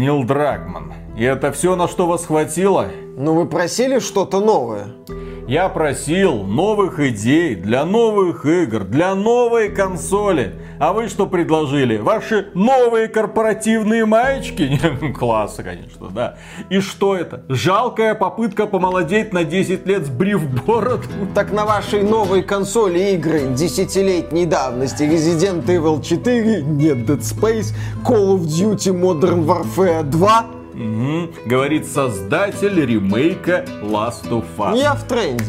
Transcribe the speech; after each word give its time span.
Нил 0.00 0.24
Драгман. 0.24 0.94
И 1.14 1.22
это 1.22 1.52
все, 1.52 1.76
на 1.76 1.86
что 1.86 2.06
вас 2.06 2.24
хватило? 2.24 2.88
Ну 3.18 3.34
вы 3.34 3.46
просили 3.46 3.98
что-то 3.98 4.40
новое. 4.40 4.86
Я 5.50 5.68
просил 5.68 6.44
новых 6.44 7.00
идей 7.00 7.56
для 7.56 7.84
новых 7.84 8.46
игр, 8.46 8.84
для 8.84 9.16
новой 9.16 9.68
консоли. 9.68 10.54
А 10.78 10.92
вы 10.92 11.08
что 11.08 11.26
предложили? 11.26 11.96
Ваши 11.96 12.50
новые 12.54 13.08
корпоративные 13.08 14.06
маечки? 14.06 14.78
Классно, 15.18 15.64
конечно, 15.64 16.08
да. 16.10 16.36
И 16.68 16.78
что 16.78 17.16
это? 17.16 17.42
Жалкая 17.48 18.14
попытка 18.14 18.68
помолодеть 18.68 19.32
на 19.32 19.42
10 19.42 19.88
лет, 19.88 20.06
сбрив 20.06 20.40
бороду? 20.64 21.02
Так 21.34 21.50
на 21.50 21.64
вашей 21.64 22.04
новой 22.04 22.44
консоли 22.44 23.14
игры 23.14 23.48
десятилетней 23.48 24.46
давности 24.46 25.02
Resident 25.02 25.64
Evil 25.66 26.00
4, 26.00 26.62
нет 26.62 26.98
Dead 26.98 27.22
Space, 27.22 27.74
Call 28.04 28.36
of 28.36 28.42
Duty 28.42 28.92
Modern 28.92 29.44
Warfare 29.44 30.04
2 30.04 30.59
Угу. 30.80 31.28
Говорит 31.44 31.86
создатель 31.86 32.80
ремейка 32.80 33.66
Last 33.82 34.30
of 34.30 34.46
Us. 34.56 34.78
Я 34.78 34.94
в 34.94 35.04
тренде. 35.04 35.44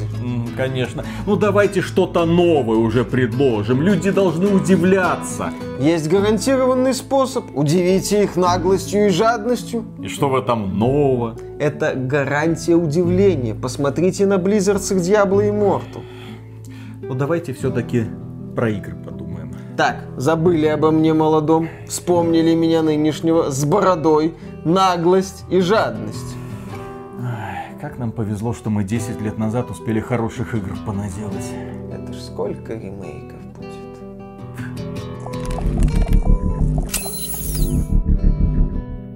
конечно. 0.58 1.06
Ну 1.26 1.38
давайте 1.38 1.82
что-то 1.82 2.26
новое 2.26 2.78
уже 2.78 3.06
предложим. 3.06 3.82
Люди 3.82 4.12
должны 4.12 4.48
удивляться. 4.48 5.52
Есть 5.80 6.10
гарантированный 6.10 6.94
способ. 6.94 7.46
Удивите 7.56 8.24
их 8.24 8.36
наглостью 8.36 9.08
и 9.08 9.10
жадностью. 9.10 9.86
И 10.02 10.10
что 10.10 10.28
в 10.30 10.36
этом 10.36 10.78
нового? 10.78 11.38
Это 11.60 11.94
гарантия 11.96 12.76
удивления. 12.76 13.56
Посмотрите 13.56 14.26
на 14.26 14.34
Blizzard 14.34 14.80
с 14.80 14.92
их 14.92 14.98
Diablo 14.98 15.50
Immortal. 15.50 16.04
Ну 17.02 17.16
давайте 17.16 17.54
все-таки 17.54 18.06
про 18.56 18.70
игры 18.70 18.96
подумаем. 18.96 19.54
Так, 19.78 20.04
забыли 20.18 20.68
обо 20.68 20.92
мне 20.92 21.14
молодом, 21.14 21.70
вспомнили 21.88 22.54
меня 22.54 22.84
нынешнего 22.84 23.50
с 23.50 23.64
бородой, 23.66 24.34
наглость 24.66 25.46
и 25.50 25.60
жадность. 25.60 26.36
Ай, 27.22 27.78
как 27.80 27.98
нам 27.98 28.12
повезло, 28.12 28.54
что 28.54 28.70
мы 28.70 28.84
10 28.84 29.22
лет 29.22 29.38
назад 29.38 29.70
успели 29.70 30.00
хороших 30.00 30.56
игр 30.56 30.76
понаделать. 30.86 31.52
Это 31.92 32.14
ж 32.14 32.18
сколько 32.18 32.74
ремейков. 32.74 33.42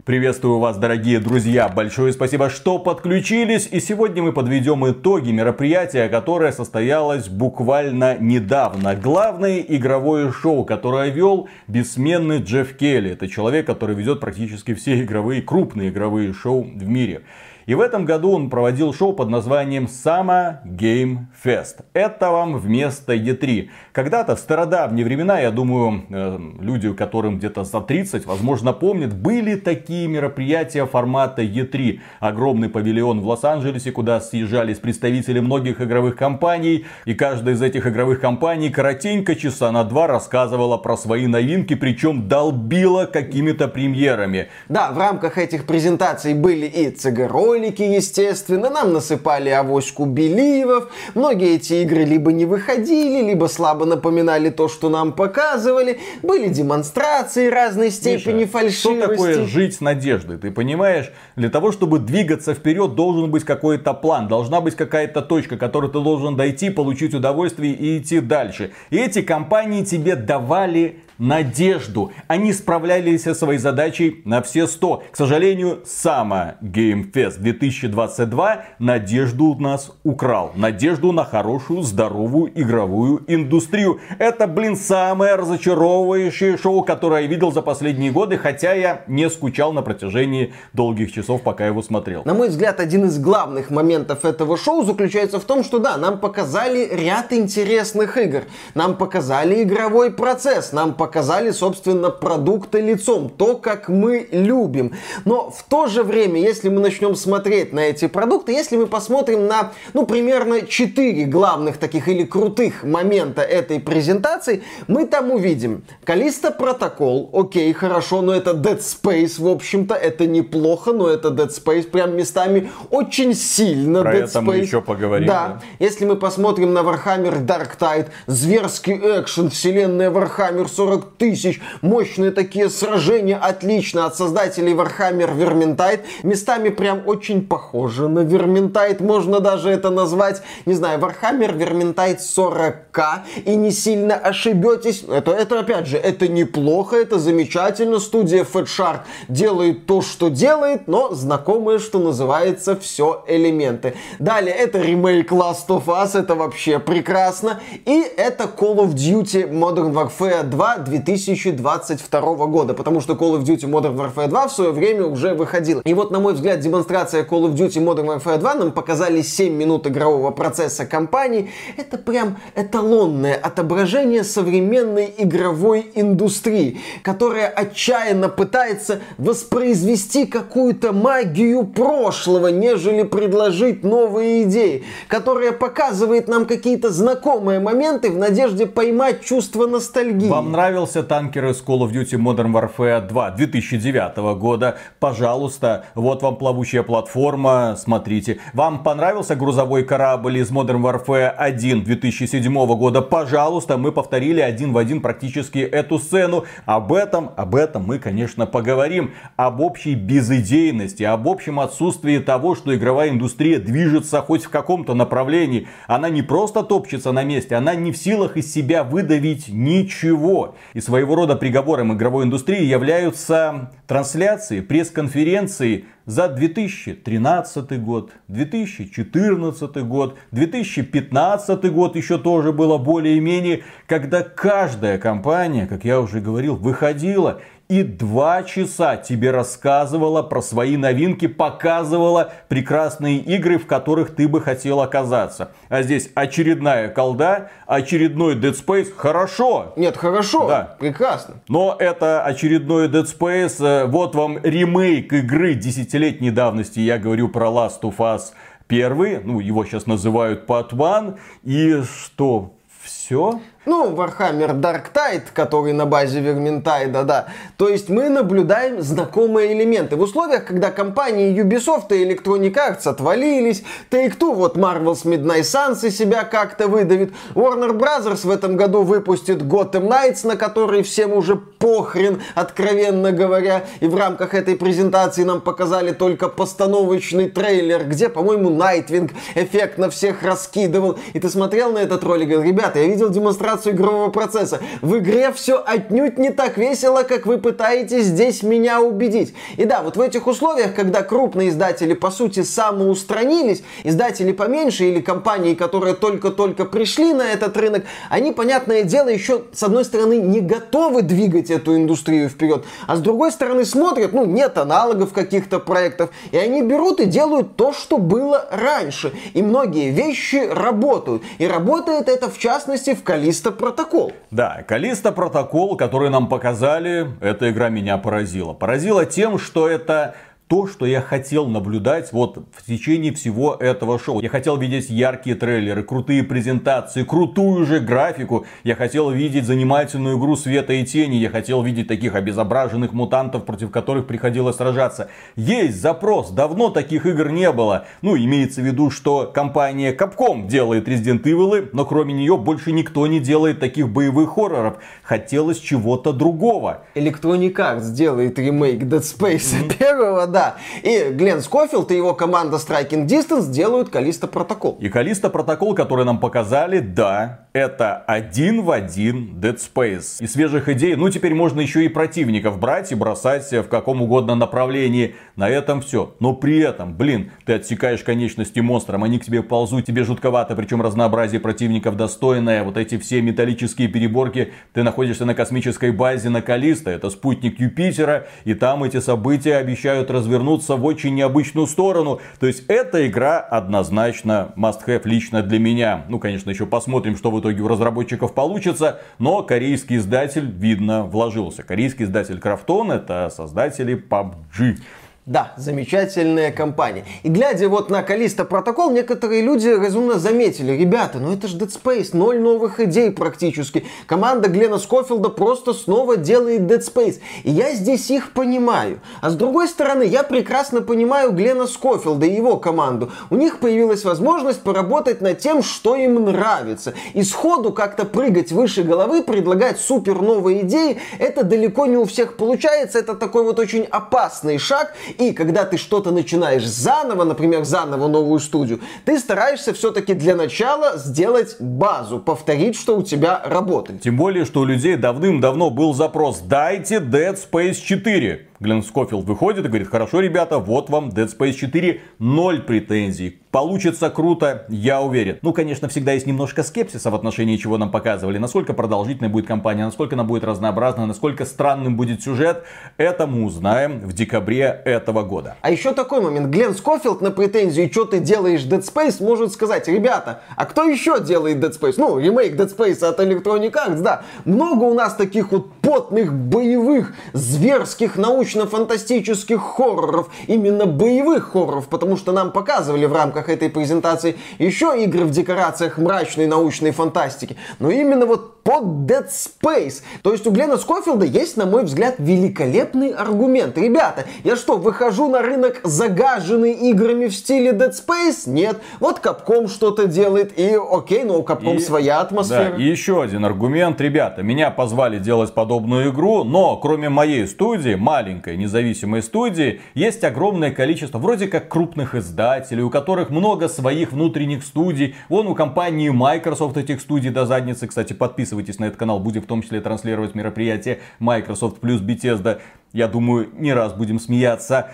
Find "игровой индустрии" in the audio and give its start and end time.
175.18-176.80, 221.94-222.64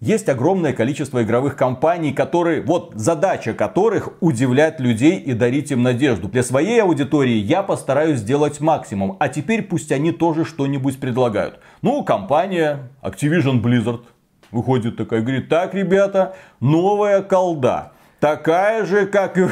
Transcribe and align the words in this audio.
Есть 0.00 0.28
огромное 0.28 0.72
количество 0.72 1.22
игровых 1.22 1.56
компаний, 1.56 2.12
которые, 2.12 2.62
вот 2.62 2.92
задача 2.96 3.52
которых 3.52 4.08
удивлять 4.20 4.80
людей 4.80 5.16
и 5.16 5.32
дарить 5.32 5.70
им 5.70 5.82
надежду. 5.82 6.28
Для 6.28 6.42
своей 6.42 6.82
аудитории 6.82 7.36
я 7.36 7.62
постараюсь 7.62 8.18
сделать 8.18 8.60
максимум, 8.60 9.16
а 9.20 9.28
теперь 9.28 9.62
пусть 9.62 9.92
они 9.92 10.10
тоже 10.10 10.44
что-нибудь 10.44 10.98
предлагают. 10.98 11.60
Ну, 11.82 12.02
компания 12.02 12.90
Activision 13.02 13.62
Blizzard 13.62 14.00
выходит 14.50 14.96
такая, 14.96 15.20
говорит, 15.20 15.48
так, 15.48 15.72
ребята, 15.74 16.34
новая 16.60 17.22
колда. 17.22 17.92
Такая 18.18 18.84
же, 18.84 19.06
как 19.06 19.38
и 19.38 19.46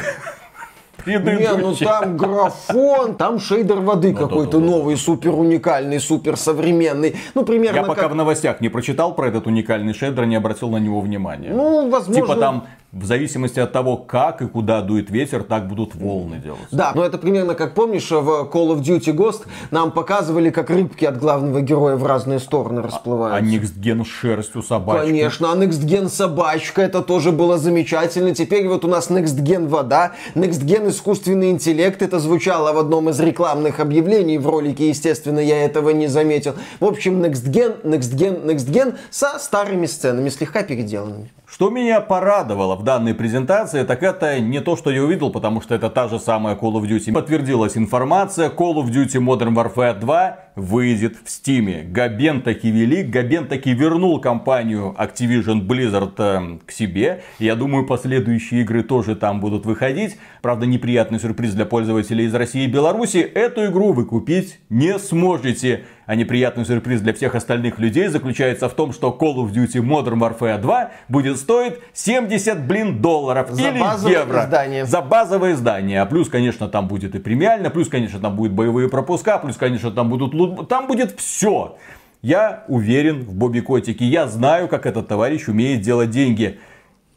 не, 1.05 1.17
ну 1.57 1.75
там 1.75 2.17
графон, 2.17 3.15
там 3.15 3.39
шейдер 3.39 3.79
воды 3.79 4.11
ну, 4.11 4.17
какой-то 4.17 4.59
да, 4.59 4.65
да, 4.65 4.71
новый, 4.71 4.97
супер 4.97 5.33
уникальный, 5.33 5.99
супер 5.99 6.37
современный. 6.37 7.15
Ну, 7.33 7.43
примерно 7.43 7.77
Я 7.77 7.83
пока 7.83 8.07
в 8.07 8.15
новостях 8.15 8.61
не 8.61 8.69
прочитал 8.69 9.15
про 9.15 9.27
этот 9.27 9.47
уникальный 9.47 9.93
шейдер, 9.93 10.25
не 10.25 10.35
обратил 10.35 10.69
на 10.69 10.77
него 10.77 11.01
внимания. 11.01 11.49
Ну, 11.49 11.89
возможно... 11.89 12.21
Типа 12.21 12.35
там 12.35 12.65
в 12.91 13.05
зависимости 13.05 13.59
от 13.59 13.71
того, 13.71 13.95
как 13.95 14.41
и 14.41 14.47
куда 14.47 14.81
дует 14.81 15.09
ветер, 15.09 15.43
так 15.43 15.67
будут 15.67 15.95
волны 15.95 16.37
делаться. 16.37 16.67
Да, 16.71 16.91
но 16.93 17.05
это 17.05 17.17
примерно 17.17 17.55
как 17.55 17.73
помнишь, 17.73 18.11
в 18.11 18.49
Call 18.51 18.75
of 18.75 18.81
Duty 18.81 19.15
Ghost 19.15 19.45
нам 19.71 19.91
показывали, 19.91 20.49
как 20.49 20.69
рыбки 20.69 21.05
от 21.05 21.17
главного 21.17 21.61
героя 21.61 21.95
в 21.95 22.05
разные 22.05 22.39
стороны 22.39 22.81
расплываются. 22.81 23.37
А, 23.37 23.39
а 23.39 23.41
Next 23.41 23.79
Gen 23.79 24.03
с 24.03 24.07
шерстью 24.07 24.61
собачка. 24.61 25.05
Конечно, 25.05 25.51
а 25.51 25.55
Next 25.55 25.85
Gen 25.85 26.09
собачка, 26.09 26.81
это 26.81 27.01
тоже 27.01 27.31
было 27.31 27.57
замечательно. 27.57 28.35
Теперь 28.35 28.67
вот 28.67 28.83
у 28.83 28.89
нас 28.89 29.09
Next 29.09 29.41
Gen 29.41 29.67
вода, 29.67 30.11
Next 30.35 30.65
Gen 30.65 30.89
искусственный 30.89 31.51
интеллект, 31.51 32.01
это 32.01 32.19
звучало 32.19 32.73
в 32.73 32.77
одном 32.77 33.09
из 33.09 33.19
рекламных 33.19 33.79
объявлений 33.79 34.37
в 34.37 34.47
ролике, 34.47 34.89
естественно, 34.89 35.39
я 35.39 35.63
этого 35.63 35.91
не 35.91 36.07
заметил. 36.07 36.55
В 36.81 36.85
общем, 36.85 37.23
Next 37.23 37.45
Gen, 37.45 37.81
Next 37.83 38.13
Gen, 38.15 38.45
Next 38.45 38.69
Gen 38.69 38.97
со 39.09 39.39
старыми 39.39 39.85
сценами, 39.85 40.27
слегка 40.27 40.63
переделанными. 40.63 41.31
Что 41.51 41.69
меня 41.69 41.99
порадовало 41.99 42.77
в 42.77 42.83
данной 42.83 43.13
презентации, 43.13 43.83
так 43.83 44.03
это 44.03 44.39
не 44.39 44.61
то, 44.61 44.77
что 44.77 44.89
я 44.89 45.03
увидел, 45.03 45.31
потому 45.31 45.59
что 45.59 45.75
это 45.75 45.89
та 45.89 46.07
же 46.07 46.17
самая 46.17 46.55
Call 46.55 46.75
of 46.75 46.83
Duty. 46.83 47.11
Подтвердилась 47.11 47.75
информация, 47.75 48.49
Call 48.49 48.75
of 48.75 48.85
Duty 48.85 49.19
Modern 49.19 49.53
Warfare 49.53 49.99
2 49.99 50.37
выйдет 50.55 51.15
в 51.23 51.27
Steam. 51.27 51.89
Габен 51.91 52.41
таки 52.41 52.69
велик, 52.69 53.09
Габен 53.09 53.47
таки 53.47 53.73
вернул 53.73 54.19
компанию 54.19 54.95
Activision 54.97 55.65
Blizzard 55.65 56.13
э, 56.17 56.59
к 56.65 56.71
себе. 56.71 57.23
Я 57.39 57.55
думаю, 57.55 57.85
последующие 57.85 58.61
игры 58.61 58.83
тоже 58.83 59.15
там 59.15 59.39
будут 59.39 59.65
выходить. 59.65 60.17
Правда, 60.41 60.65
неприятный 60.65 61.19
сюрприз 61.19 61.53
для 61.53 61.65
пользователей 61.65 62.25
из 62.25 62.33
России 62.33 62.63
и 62.63 62.67
Беларуси. 62.67 63.17
Эту 63.17 63.65
игру 63.67 63.93
вы 63.93 64.05
купить 64.05 64.59
не 64.69 64.97
сможете. 64.99 65.85
А 66.11 66.15
неприятный 66.15 66.65
сюрприз 66.65 66.99
для 66.99 67.13
всех 67.13 67.35
остальных 67.35 67.79
людей 67.79 68.07
заключается 68.07 68.67
в 68.67 68.73
том, 68.73 68.91
что 68.91 69.17
Call 69.17 69.35
of 69.35 69.53
Duty 69.53 69.81
Modern 69.81 70.19
Warfare 70.19 70.59
2 70.59 70.91
будет 71.07 71.37
стоить 71.37 71.75
70, 71.93 72.67
блин, 72.67 73.01
долларов 73.01 73.49
за 73.51 73.69
или 73.69 73.77
евро. 74.11 74.43
Издание. 74.43 74.85
За 74.85 75.01
базовое 75.01 75.53
издание. 75.53 76.01
А 76.01 76.05
плюс, 76.05 76.27
конечно, 76.27 76.67
там 76.67 76.89
будет 76.89 77.15
и 77.15 77.19
премиально, 77.19 77.69
плюс, 77.69 77.87
конечно, 77.87 78.19
там 78.19 78.35
будут 78.35 78.51
боевые 78.51 78.89
пропуска, 78.89 79.37
плюс, 79.37 79.55
конечно, 79.55 79.89
там 79.91 80.09
будут. 80.09 80.33
Там 80.65 80.87
будет 80.87 81.19
все. 81.19 81.77
Я 82.21 82.65
уверен 82.67 83.23
в 83.23 83.33
Бобби 83.33 83.61
Котике. 83.61 84.05
Я 84.05 84.27
знаю, 84.27 84.67
как 84.67 84.85
этот 84.85 85.07
товарищ 85.07 85.47
умеет 85.47 85.81
делать 85.81 86.11
деньги. 86.11 86.59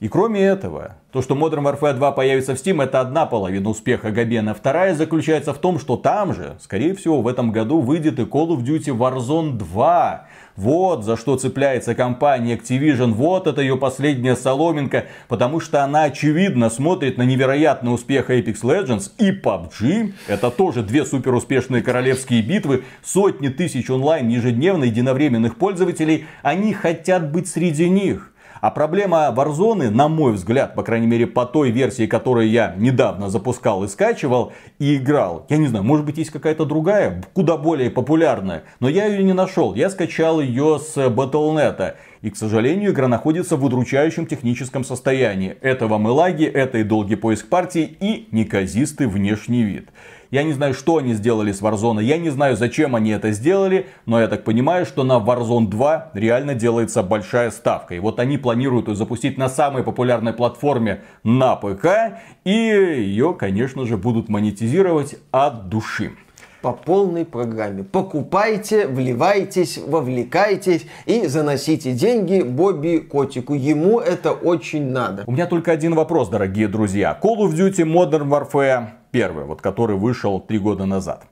И 0.00 0.09
кроме 0.09 0.43
этого, 0.43 0.97
то, 1.12 1.23
что 1.23 1.35
Modern 1.35 1.62
Warfare 1.62 1.95
2 1.95 2.12
появится 2.12 2.54
в 2.54 2.59
Steam, 2.59 2.83
это 2.83 3.00
одна 3.00 3.26
половина 3.26 3.71
успеха 3.71 4.11
Габена. 4.11 4.52
Вторая 4.52 4.95
заключается 4.95 5.54
в 5.54 5.59
том, 5.59 5.78
что 5.78 5.97
там 5.97 6.35
же, 6.35 6.57
скорее 6.61 6.95
всего, 6.95 7.23
в 7.23 7.28
этом 7.28 7.52
году 7.52 7.81
выйдет 7.81 8.19
и 8.19 8.23
Call 8.23 8.49
of 8.49 8.64
Duty 8.64 8.97
Warzone 8.97 9.52
2. 9.52 10.26
Вот 10.56 11.04
за 11.04 11.16
что 11.16 11.37
цепляется 11.37 11.96
компания 11.96 12.56
Activision, 12.56 13.12
вот 13.12 13.49
это 13.49 13.61
ее 13.61 13.76
последняя 13.76 14.37
соломинка, 14.37 15.06
потому 15.26 15.58
что 15.58 15.82
она 15.82 16.04
очевидно 16.04 16.70
смотрит 16.70 17.18
на 17.18 17.23
невероятный 17.23 17.92
успех 17.92 18.30
Apex 18.30 18.61
Legends 18.62 19.11
и 19.18 19.32
PUBG. 19.32 20.12
Это 20.28 20.52
тоже 20.52 20.84
две 20.84 21.04
супер 21.04 21.34
успешные 21.34 21.82
королевские 21.82 22.40
битвы, 22.40 22.84
сотни 23.02 23.49
тысяч 23.49 23.90
онлайн 23.90 24.28
ежедневно 24.28 24.84
единовременных 24.84 25.56
пользователей. 25.56 26.26
Они 26.42 26.73
хотят 26.73 27.32
быть 27.32 27.49
среди 27.49 27.88
них. 27.88 28.30
А 28.64 28.71
проблема 28.71 29.30
Warzone, 29.37 29.90
на 29.90 30.09
мой 30.09 30.33
взгляд, 30.33 30.75
по 30.75 30.83
крайней 30.83 31.06
мере 31.06 31.26
по 31.26 31.44
той 31.44 31.71
версии, 31.71 32.06
которую 32.06 32.49
я 32.49 32.75
недавно 32.78 33.28
запускал 33.28 33.85
и 33.85 33.88
скачивал 33.88 34.54
и 34.78 34.97
играл, 34.97 35.44
я 35.50 35.59
не 35.59 35.66
знаю, 35.66 35.85
может 35.85 36.06
быть 36.06 36.16
есть 36.16 36.30
какая-то 36.30 36.64
другая, 36.64 37.23
куда 37.35 37.59
более 37.59 37.90
популярная, 37.90 38.62
но 38.80 38.88
я 38.88 39.04
ее 39.04 39.23
не 39.23 39.35
нашел. 39.35 39.75
Я 39.75 39.90
скачал 39.90 40.40
ее 40.40 40.78
с 40.78 40.97
Battle.net. 40.97 41.97
И, 42.25 42.31
к 42.31 42.37
сожалению, 42.38 42.93
игра 42.93 43.07
находится 43.07 43.59
в 43.59 43.64
удручающем 43.66 44.25
техническом 44.25 44.83
состоянии. 44.83 45.59
Это 45.61 45.87
вам 45.87 46.09
и 46.09 46.11
лаги, 46.11 46.45
это 46.45 46.78
и 46.78 46.83
долгий 46.83 47.16
поиск 47.16 47.50
партии, 47.50 47.99
и 48.00 48.28
неказистый 48.31 49.09
внешний 49.09 49.62
вид. 49.62 49.90
Я 50.31 50.43
не 50.43 50.54
знаю, 50.54 50.73
что 50.73 50.97
они 50.97 51.12
сделали 51.12 51.52
с 51.52 51.61
Warzone, 51.61 52.02
я 52.02 52.16
не 52.16 52.31
знаю, 52.31 52.57
зачем 52.57 52.97
они 52.97 53.11
это 53.11 53.31
сделали, 53.33 53.88
но 54.07 54.19
я 54.19 54.28
так 54.28 54.43
понимаю, 54.43 54.87
что 54.87 55.04
на 55.04 55.19
Warzone 55.19 55.69
2 55.69 56.12
реально 56.14 56.54
делается 56.54 57.02
большая 57.02 57.50
ставка. 57.50 57.95
И 57.95 57.99
вот 57.99 58.19
они 58.19 58.38
планируют 58.38 58.88
ее 58.88 58.95
запустить 58.95 59.37
на 59.37 59.50
самой 59.50 59.83
популярной 59.83 60.33
платформе 60.33 61.02
на 61.25 61.57
ПК, 61.57 62.23
и 62.45 62.50
ее, 62.50 63.37
конечно 63.38 63.85
же, 63.85 63.99
будут 63.99 64.31
монетизировать 64.31 65.16
от 65.31 65.69
души 65.69 66.12
по 66.64 66.73
полной 66.73 67.26
программе. 67.26 67.85
Покупайте, 67.85 68.87
вливайтесь, 68.87 69.76
вовлекайтесь 69.76 70.87
и 71.04 71.26
заносите 71.26 71.92
деньги 71.92 72.40
Бобби 72.40 73.00
Котику. 73.00 73.52
Ему 73.52 74.00
это 74.00 74.33
очень 74.33 74.90
надо. 74.90 75.25
У 75.26 75.33
меня 75.33 75.44
только 75.44 75.73
один 75.73 75.94
вопрос, 75.94 76.30
дорогие 76.30 76.66
друзья. 76.66 77.18
Call 77.23 77.40
of 77.40 77.52
Duty 77.52 77.85
Modern 77.85 78.30
Warfare 78.30 78.87
первый, 79.11 79.44
вот 79.44 79.61
который 79.61 79.97
вышел 79.97 80.40
три 80.40 80.59
года 80.59 80.87
назад. 80.87 81.26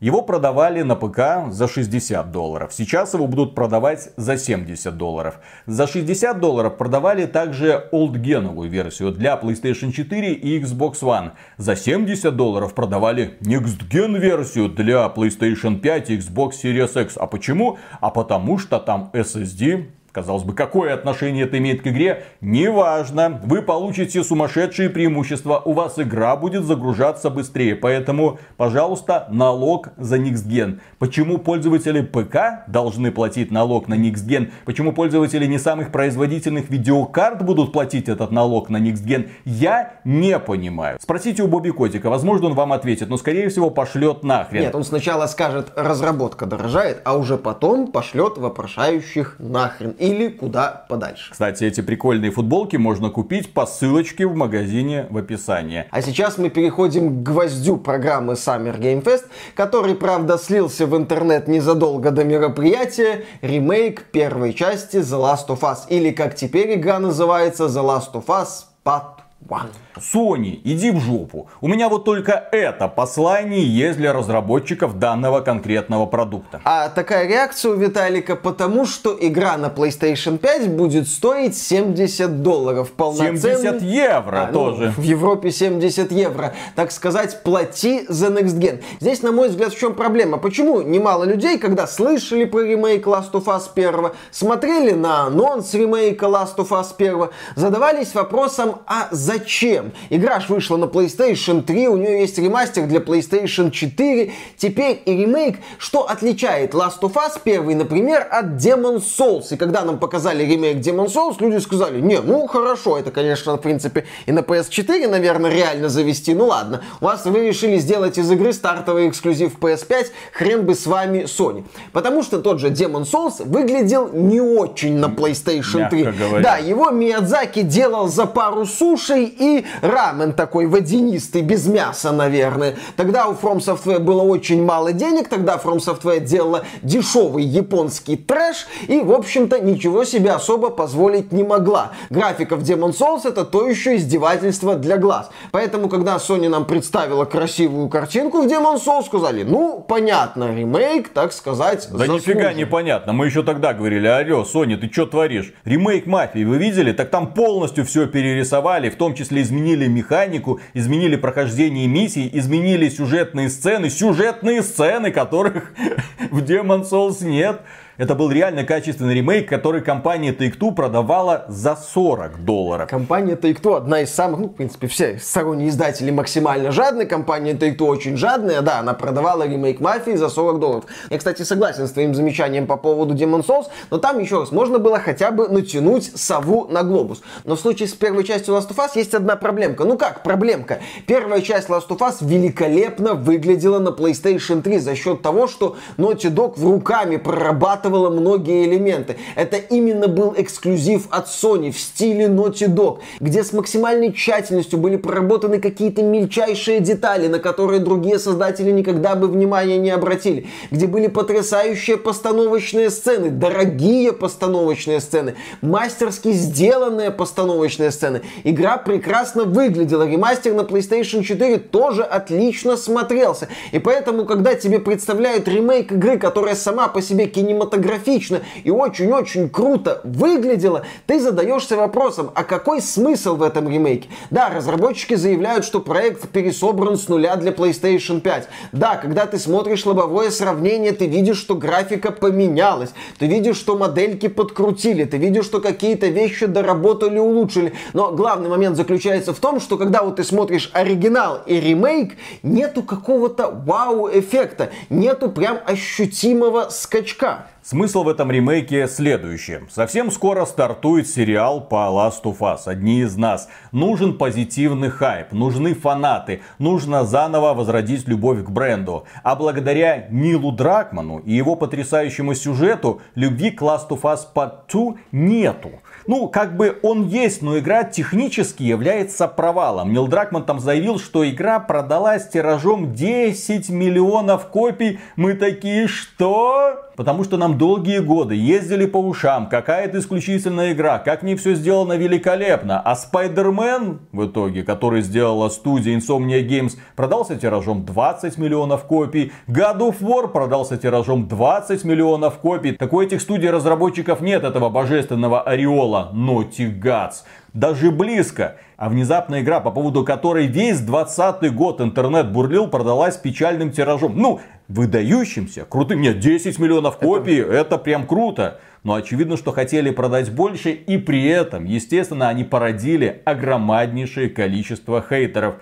Его 0.00 0.20
продавали 0.20 0.82
на 0.82 0.94
ПК 0.94 1.50
за 1.50 1.68
60 1.68 2.30
долларов. 2.30 2.72
Сейчас 2.72 3.14
его 3.14 3.26
будут 3.26 3.54
продавать 3.54 4.10
за 4.16 4.36
70 4.36 4.96
долларов. 4.96 5.40
За 5.66 5.86
60 5.86 6.38
долларов 6.38 6.76
продавали 6.76 7.24
также 7.24 7.88
олдгеновую 7.92 8.68
версию 8.68 9.12
для 9.12 9.34
PlayStation 9.36 9.92
4 9.92 10.32
и 10.34 10.60
Xbox 10.60 11.00
One. 11.00 11.30
За 11.56 11.76
70 11.76 12.36
долларов 12.36 12.74
продавали 12.74 13.38
Next 13.40 13.88
Gen 13.90 14.18
версию 14.18 14.68
для 14.68 15.06
PlayStation 15.06 15.78
5 15.78 16.10
и 16.10 16.18
Xbox 16.18 16.50
Series 16.62 17.02
X. 17.02 17.16
А 17.16 17.26
почему? 17.26 17.78
А 18.00 18.10
потому 18.10 18.58
что 18.58 18.78
там 18.78 19.10
SSD 19.14 19.86
Казалось 20.16 20.44
бы, 20.44 20.54
какое 20.54 20.94
отношение 20.94 21.44
это 21.44 21.58
имеет 21.58 21.82
к 21.82 21.88
игре? 21.88 22.24
Неважно. 22.40 23.38
Вы 23.44 23.60
получите 23.60 24.24
сумасшедшие 24.24 24.88
преимущества. 24.88 25.60
У 25.62 25.74
вас 25.74 25.98
игра 25.98 26.36
будет 26.36 26.64
загружаться 26.64 27.28
быстрее. 27.28 27.76
Поэтому, 27.76 28.38
пожалуйста, 28.56 29.28
налог 29.30 29.90
за 29.98 30.16
Nixgen. 30.16 30.80
Почему 30.98 31.36
пользователи 31.36 32.00
ПК 32.00 32.66
должны 32.66 33.12
платить 33.12 33.50
налог 33.50 33.88
на 33.88 33.94
Nixgen? 33.94 34.52
Почему 34.64 34.94
пользователи 34.94 35.44
не 35.44 35.58
самых 35.58 35.92
производительных 35.92 36.70
видеокарт 36.70 37.44
будут 37.44 37.72
платить 37.72 38.08
этот 38.08 38.30
налог 38.30 38.70
на 38.70 38.78
Nixgen? 38.78 39.28
Я 39.44 40.00
не 40.04 40.38
понимаю. 40.38 40.96
Спросите 40.98 41.42
у 41.42 41.46
Бобби 41.46 41.72
Котика. 41.72 42.08
Возможно, 42.08 42.46
он 42.46 42.54
вам 42.54 42.72
ответит. 42.72 43.10
Но, 43.10 43.18
скорее 43.18 43.50
всего, 43.50 43.68
пошлет 43.68 44.24
нахрен. 44.24 44.62
Нет, 44.62 44.74
он 44.74 44.84
сначала 44.84 45.26
скажет, 45.26 45.72
разработка 45.76 46.46
дорожает, 46.46 47.02
а 47.04 47.18
уже 47.18 47.36
потом 47.36 47.92
пошлет 47.92 48.38
вопрошающих 48.38 49.36
нахрен 49.38 49.94
или 50.06 50.28
куда 50.28 50.84
подальше. 50.88 51.32
Кстати, 51.32 51.64
эти 51.64 51.80
прикольные 51.80 52.30
футболки 52.30 52.76
можно 52.76 53.10
купить 53.10 53.52
по 53.52 53.66
ссылочке 53.66 54.26
в 54.26 54.34
магазине 54.34 55.06
в 55.10 55.16
описании. 55.18 55.84
А 55.90 56.02
сейчас 56.02 56.38
мы 56.38 56.50
переходим 56.50 57.08
к 57.08 57.22
гвоздю 57.22 57.76
программы 57.76 58.34
Summer 58.34 58.78
Game 58.78 59.02
Fest, 59.02 59.24
который, 59.54 59.94
правда, 59.94 60.38
слился 60.38 60.86
в 60.86 60.96
интернет 60.96 61.48
незадолго 61.48 62.10
до 62.10 62.24
мероприятия. 62.24 63.24
Ремейк 63.42 64.04
первой 64.12 64.52
части 64.52 64.96
The 64.96 65.18
Last 65.20 65.48
of 65.48 65.60
Us, 65.60 65.78
или 65.88 66.10
как 66.10 66.34
теперь 66.34 66.74
игра 66.74 66.98
называется 66.98 67.64
The 67.64 67.84
Last 67.84 68.12
of 68.12 68.26
Us 68.26 68.66
Part 68.84 69.22
One. 69.48 69.70
Sony, 69.98 70.60
иди 70.64 70.90
в 70.90 71.00
жопу. 71.00 71.48
У 71.60 71.68
меня 71.68 71.88
вот 71.88 72.04
только 72.04 72.48
это 72.52 72.88
послание 72.88 73.64
есть 73.64 73.98
для 73.98 74.12
разработчиков 74.12 74.98
данного 74.98 75.40
конкретного 75.40 76.06
продукта. 76.06 76.60
А 76.64 76.88
такая 76.88 77.26
реакция 77.26 77.72
у 77.72 77.74
Виталика 77.74 78.36
потому, 78.36 78.86
что 78.86 79.16
игра 79.18 79.56
на 79.56 79.66
PlayStation 79.66 80.38
5 80.38 80.70
будет 80.70 81.08
стоить 81.08 81.56
70 81.56 82.42
долларов. 82.42 82.92
Полноценный... 82.92 83.38
70 83.38 83.82
евро 83.82 84.42
а, 84.42 84.46
ну, 84.46 84.52
тоже. 84.52 84.94
Ну, 84.96 85.02
в 85.02 85.04
Европе 85.04 85.50
70 85.50 86.12
евро. 86.12 86.54
Так 86.74 86.92
сказать, 86.92 87.42
плати 87.42 88.04
за 88.08 88.26
Next 88.28 88.58
Gen. 88.58 88.82
Здесь, 89.00 89.22
на 89.22 89.32
мой 89.32 89.48
взгляд, 89.48 89.72
в 89.72 89.78
чем 89.78 89.94
проблема? 89.94 90.38
Почему 90.38 90.82
немало 90.82 91.24
людей, 91.24 91.58
когда 91.58 91.86
слышали 91.86 92.44
про 92.44 92.60
ремейк 92.60 93.06
Last 93.06 93.32
of 93.32 93.44
Us 93.44 93.64
1, 93.74 94.12
смотрели 94.30 94.92
на 94.92 95.24
анонс 95.26 95.74
ремейка 95.74 96.26
Last 96.26 96.56
of 96.56 96.68
Us 96.68 96.88
1, 96.96 97.30
задавались 97.54 98.14
вопросом, 98.14 98.76
а 98.86 99.08
зачем? 99.10 99.85
Проблем. 99.86 99.92
Игра 100.10 100.40
ж 100.40 100.48
вышла 100.48 100.76
на 100.76 100.84
PlayStation 100.84 101.62
3, 101.62 101.88
у 101.88 101.96
нее 101.96 102.20
есть 102.20 102.38
ремастер 102.38 102.86
для 102.86 103.00
PlayStation 103.00 103.70
4, 103.70 104.32
теперь 104.56 105.02
и 105.04 105.12
ремейк. 105.12 105.58
Что 105.78 106.08
отличает 106.08 106.74
Last 106.74 107.00
of 107.00 107.14
Us 107.14 107.40
1, 107.44 107.78
например, 107.78 108.26
от 108.30 108.46
Demon 108.56 108.98
Souls? 108.98 109.52
И 109.52 109.56
когда 109.56 109.82
нам 109.82 109.98
показали 109.98 110.44
ремейк 110.44 110.78
Demon 110.78 111.06
Souls, 111.06 111.36
люди 111.40 111.58
сказали, 111.58 112.00
не, 112.00 112.20
ну 112.20 112.46
хорошо, 112.46 112.98
это, 112.98 113.10
конечно, 113.10 113.56
в 113.56 113.60
принципе, 113.60 114.04
и 114.26 114.32
на 114.32 114.40
PS4, 114.40 115.08
наверное, 115.08 115.50
реально 115.50 115.88
завести, 115.88 116.34
ну 116.34 116.46
ладно. 116.46 116.82
У 117.00 117.04
вас 117.04 117.24
вы 117.26 117.46
решили 117.46 117.78
сделать 117.78 118.18
из 118.18 118.30
игры 118.30 118.52
стартовый 118.52 119.08
эксклюзив 119.08 119.58
PS5, 119.58 120.06
хрен 120.32 120.66
бы 120.66 120.74
с 120.74 120.86
вами 120.86 121.24
Sony. 121.24 121.64
Потому 121.92 122.22
что 122.22 122.40
тот 122.40 122.60
же 122.60 122.68
Demon 122.68 123.04
Souls 123.04 123.44
выглядел 123.44 124.10
не 124.12 124.40
очень 124.40 124.98
на 124.98 125.06
PlayStation 125.06 125.88
3. 125.88 126.02
Говоря. 126.02 126.42
Да, 126.42 126.56
его 126.56 126.90
Миядзаки 126.90 127.62
делал 127.62 128.08
за 128.08 128.26
пару 128.26 128.66
сушей 128.66 129.26
и 129.38 129.64
рамен 129.82 130.32
такой 130.32 130.66
водянистый, 130.66 131.42
без 131.42 131.66
мяса, 131.66 132.12
наверное. 132.12 132.76
Тогда 132.96 133.26
у 133.26 133.34
From 133.34 133.58
Software 133.58 133.98
было 133.98 134.22
очень 134.22 134.64
мало 134.64 134.92
денег, 134.92 135.28
тогда 135.28 135.56
From 135.56 135.78
Software 135.78 136.20
делала 136.20 136.64
дешевый 136.82 137.44
японский 137.44 138.16
трэш 138.16 138.66
и, 138.88 139.00
в 139.00 139.12
общем-то, 139.12 139.60
ничего 139.60 140.04
себе 140.04 140.32
особо 140.32 140.70
позволить 140.70 141.32
не 141.32 141.42
могла. 141.42 141.92
Графика 142.10 142.56
в 142.56 142.62
Demon 142.62 142.92
Souls 142.92 143.28
это 143.28 143.44
то 143.44 143.68
еще 143.68 143.96
издевательство 143.96 144.74
для 144.74 144.96
глаз. 144.96 145.30
Поэтому, 145.52 145.88
когда 145.88 146.16
Sony 146.16 146.48
нам 146.48 146.64
представила 146.64 147.24
красивую 147.24 147.88
картинку 147.88 148.42
в 148.42 148.46
Demon 148.46 148.76
Souls, 148.76 149.06
сказали, 149.06 149.42
ну, 149.42 149.84
понятно, 149.86 150.54
ремейк, 150.54 151.08
так 151.10 151.32
сказать, 151.32 151.88
Да 151.90 152.06
нифига 152.06 152.52
непонятно. 152.52 153.12
Мы 153.12 153.26
еще 153.26 153.42
тогда 153.42 153.72
говорили, 153.72 154.06
алло, 154.06 154.42
Sony, 154.42 154.76
ты 154.76 154.90
что 154.90 155.06
творишь? 155.06 155.52
Ремейк 155.64 156.06
Мафии 156.06 156.44
вы 156.44 156.58
видели? 156.58 156.92
Так 156.92 157.10
там 157.10 157.32
полностью 157.32 157.84
все 157.84 158.06
перерисовали, 158.06 158.90
в 158.90 158.96
том 158.96 159.14
числе 159.14 159.42
изменили 159.42 159.65
механику, 159.74 160.60
изменили 160.74 161.16
прохождение 161.16 161.86
миссий, 161.86 162.30
изменили 162.32 162.88
сюжетные 162.88 163.50
сцены, 163.50 163.90
сюжетные 163.90 164.62
сцены, 164.62 165.10
которых 165.10 165.72
в 166.30 166.42
Demon 166.42 166.88
Souls 166.88 167.24
нет. 167.24 167.62
Это 167.98 168.14
был 168.14 168.30
реально 168.30 168.64
качественный 168.64 169.14
ремейк, 169.14 169.48
который 169.48 169.80
компания 169.80 170.30
Take-Two 170.32 170.74
продавала 170.74 171.46
за 171.48 171.76
40 171.76 172.44
долларов. 172.44 172.90
Компания 172.90 173.36
Take-Two 173.36 173.74
одна 173.74 174.02
из 174.02 174.14
самых, 174.14 174.40
ну, 174.40 174.48
в 174.48 174.52
принципе, 174.52 174.86
все 174.86 175.18
сторонние 175.18 175.70
издатели 175.70 176.10
максимально 176.10 176.72
жадные. 176.72 177.06
Компания 177.06 177.54
Take-Two 177.54 177.86
очень 177.86 178.18
жадная, 178.18 178.60
да, 178.60 178.80
она 178.80 178.92
продавала 178.92 179.48
ремейк 179.48 179.80
Мафии 179.80 180.14
за 180.14 180.28
40 180.28 180.60
долларов. 180.60 180.84
Я, 181.08 181.16
кстати, 181.16 181.40
согласен 181.40 181.88
с 181.88 181.92
твоим 181.92 182.14
замечанием 182.14 182.66
по 182.66 182.76
поводу 182.76 183.14
Demon 183.14 183.42
Souls, 183.42 183.68
но 183.90 183.96
там, 183.96 184.18
еще 184.18 184.40
раз, 184.40 184.52
можно 184.52 184.78
было 184.78 184.98
хотя 184.98 185.30
бы 185.30 185.48
натянуть 185.48 186.12
сову 186.14 186.66
на 186.68 186.82
глобус. 186.82 187.22
Но 187.44 187.56
в 187.56 187.60
случае 187.60 187.88
с 187.88 187.94
первой 187.94 188.24
частью 188.24 188.54
Last 188.56 188.68
of 188.68 188.76
Us 188.76 188.90
есть 188.96 189.14
одна 189.14 189.36
проблемка. 189.36 189.84
Ну 189.84 189.96
как 189.96 190.22
проблемка? 190.22 190.80
Первая 191.06 191.40
часть 191.40 191.70
Last 191.70 191.88
of 191.88 191.98
Us 192.00 192.16
великолепно 192.20 193.14
выглядела 193.14 193.78
на 193.78 193.88
PlayStation 193.88 194.60
3 194.60 194.80
за 194.80 194.94
счет 194.94 195.22
того, 195.22 195.46
что 195.46 195.76
Naughty 195.96 196.30
Dog 196.30 196.58
в 196.58 196.70
руками 196.70 197.16
прорабатывал 197.16 197.85
захватывала 197.86 198.10
многие 198.10 198.64
элементы. 198.64 199.16
Это 199.36 199.56
именно 199.56 200.08
был 200.08 200.34
эксклюзив 200.36 201.06
от 201.10 201.26
Sony 201.26 201.70
в 201.70 201.78
стиле 201.78 202.26
Naughty 202.26 202.68
Dog, 202.68 202.98
где 203.20 203.44
с 203.44 203.52
максимальной 203.52 204.12
тщательностью 204.12 204.78
были 204.78 204.96
проработаны 204.96 205.60
какие-то 205.60 206.02
мельчайшие 206.02 206.80
детали, 206.80 207.28
на 207.28 207.38
которые 207.38 207.80
другие 207.80 208.18
создатели 208.18 208.70
никогда 208.70 209.14
бы 209.14 209.28
внимания 209.28 209.78
не 209.78 209.90
обратили, 209.90 210.46
где 210.70 210.86
были 210.86 211.06
потрясающие 211.08 211.96
постановочные 211.96 212.90
сцены, 212.90 213.30
дорогие 213.30 214.12
постановочные 214.12 215.00
сцены, 215.00 215.34
мастерски 215.62 216.32
сделанные 216.32 217.10
постановочные 217.10 217.90
сцены. 217.90 218.22
Игра 218.44 218.76
прекрасно 218.76 219.44
выглядела, 219.44 220.08
ремастер 220.08 220.54
на 220.54 220.62
PlayStation 220.62 221.22
4 221.22 221.58
тоже 221.58 222.02
отлично 222.02 222.76
смотрелся. 222.76 223.48
И 223.72 223.78
поэтому, 223.78 224.24
когда 224.24 224.54
тебе 224.54 224.78
представляют 224.78 225.48
ремейк 225.48 225.92
игры, 225.92 226.18
которая 226.18 226.54
сама 226.54 226.88
по 226.88 227.02
себе 227.02 227.26
кинематографическая, 227.26 227.75
кинематографично 227.76 228.42
и 228.64 228.70
очень-очень 228.70 229.48
круто 229.48 230.00
выглядело, 230.04 230.84
ты 231.06 231.20
задаешься 231.20 231.76
вопросом, 231.76 232.30
а 232.34 232.44
какой 232.44 232.80
смысл 232.80 233.36
в 233.36 233.42
этом 233.42 233.68
ремейке? 233.68 234.08
Да, 234.30 234.48
разработчики 234.48 235.14
заявляют, 235.14 235.64
что 235.64 235.80
проект 235.80 236.28
пересобран 236.28 236.96
с 236.96 237.08
нуля 237.08 237.36
для 237.36 237.52
PlayStation 237.52 238.20
5. 238.20 238.48
Да, 238.72 238.96
когда 238.96 239.26
ты 239.26 239.38
смотришь 239.38 239.86
лобовое 239.86 240.30
сравнение, 240.30 240.92
ты 240.92 241.06
видишь, 241.06 241.38
что 241.38 241.54
графика 241.54 242.10
поменялась, 242.12 242.90
ты 243.18 243.26
видишь, 243.26 243.56
что 243.56 243.76
модельки 243.76 244.28
подкрутили, 244.28 245.04
ты 245.04 245.16
видишь, 245.18 245.44
что 245.44 245.60
какие-то 245.60 246.06
вещи 246.08 246.46
доработали, 246.46 247.18
улучшили. 247.18 247.74
Но 247.92 248.12
главный 248.12 248.48
момент 248.48 248.76
заключается 248.76 249.32
в 249.32 249.38
том, 249.38 249.60
что 249.60 249.76
когда 249.76 250.02
вот 250.02 250.16
ты 250.16 250.24
смотришь 250.24 250.70
оригинал 250.72 251.42
и 251.46 251.60
ремейк, 251.60 252.14
нету 252.42 252.82
какого-то 252.82 253.50
вау-эффекта, 253.50 254.70
нету 254.90 255.30
прям 255.30 255.58
ощутимого 255.66 256.68
скачка. 256.70 257.46
Смысл 257.68 258.04
в 258.04 258.08
этом 258.08 258.30
ремейке 258.30 258.86
следующий. 258.86 259.58
Совсем 259.70 260.12
скоро 260.12 260.44
стартует 260.44 261.08
сериал 261.08 261.60
по 261.60 261.88
Last 261.90 262.22
of 262.22 262.38
Us. 262.38 262.60
Одни 262.66 263.00
из 263.00 263.16
нас. 263.16 263.48
Нужен 263.72 264.16
позитивный 264.16 264.88
хайп, 264.88 265.32
нужны 265.32 265.74
фанаты, 265.74 266.42
нужно 266.60 267.04
заново 267.04 267.54
возродить 267.54 268.06
любовь 268.06 268.44
к 268.44 268.50
бренду. 268.50 269.04
А 269.24 269.34
благодаря 269.34 270.06
Нилу 270.12 270.52
Дракману 270.52 271.18
и 271.18 271.32
его 271.32 271.56
потрясающему 271.56 272.36
сюжету, 272.36 273.00
любви 273.16 273.50
к 273.50 273.62
Last 273.62 273.88
of 273.88 274.02
Us 274.02 274.20
Part 274.32 274.72
2 274.72 274.94
нету. 275.10 275.72
Ну, 276.06 276.28
как 276.28 276.56
бы 276.56 276.78
он 276.84 277.08
есть, 277.08 277.42
но 277.42 277.58
игра 277.58 277.82
технически 277.82 278.62
является 278.62 279.26
провалом. 279.26 279.92
Нил 279.92 280.06
Дракман 280.06 280.44
там 280.44 280.60
заявил, 280.60 281.00
что 281.00 281.28
игра 281.28 281.58
продалась 281.58 282.28
тиражом 282.28 282.94
10 282.94 283.70
миллионов 283.70 284.50
копий. 284.50 285.00
Мы 285.16 285.34
такие, 285.34 285.88
что? 285.88 286.85
Потому 286.96 287.24
что 287.24 287.36
нам 287.36 287.58
долгие 287.58 287.98
годы 287.98 288.34
ездили 288.34 288.86
по 288.86 288.96
ушам, 288.96 289.48
какая 289.48 289.84
это 289.84 289.98
исключительная 289.98 290.72
игра, 290.72 290.98
как 290.98 291.22
не 291.22 291.36
все 291.36 291.54
сделано 291.54 291.92
великолепно. 291.92 292.80
А 292.80 292.94
Spider-Man 292.94 293.98
в 294.12 294.26
итоге, 294.26 294.62
который 294.62 295.02
сделала 295.02 295.50
студия 295.50 295.96
Insomnia 295.96 296.42
Games, 296.46 296.72
продался 296.96 297.36
тиражом 297.36 297.84
20 297.84 298.38
миллионов 298.38 298.84
копий. 298.84 299.32
God 299.46 299.78
of 299.78 300.00
War 300.00 300.28
продался 300.28 300.78
тиражом 300.78 301.28
20 301.28 301.84
миллионов 301.84 302.38
копий. 302.38 302.72
Так 302.72 302.92
у 302.92 303.02
этих 303.02 303.20
студий 303.20 303.50
разработчиков 303.50 304.20
нет 304.20 304.42
этого 304.44 304.70
божественного 304.70 305.42
ореола 305.42 306.10
Naughty 306.14 306.80
Gods. 306.80 307.24
Даже 307.52 307.90
близко. 307.90 308.56
А 308.76 308.90
внезапная 308.90 309.40
игра, 309.40 309.60
по 309.60 309.70
поводу 309.70 310.04
которой 310.04 310.46
весь 310.46 310.80
20 310.80 311.54
год 311.54 311.80
интернет 311.80 312.30
бурлил, 312.30 312.68
продалась 312.68 313.16
печальным 313.16 313.70
тиражом. 313.70 314.12
Ну, 314.16 314.40
выдающимся, 314.68 315.64
крутым. 315.64 316.00
Нет, 316.00 316.18
10 316.18 316.58
миллионов 316.58 316.98
копий, 316.98 317.38
это, 317.38 317.52
это 317.52 317.78
прям 317.78 318.06
круто. 318.06 318.60
Но 318.82 318.94
очевидно, 318.94 319.36
что 319.36 319.52
хотели 319.52 319.90
продать 319.90 320.30
больше, 320.30 320.70
и 320.70 320.98
при 320.98 321.26
этом, 321.26 321.64
естественно, 321.64 322.28
они 322.28 322.44
породили 322.44 323.22
огромнейшее 323.24 324.28
количество 324.28 325.04
хейтеров. 325.06 325.56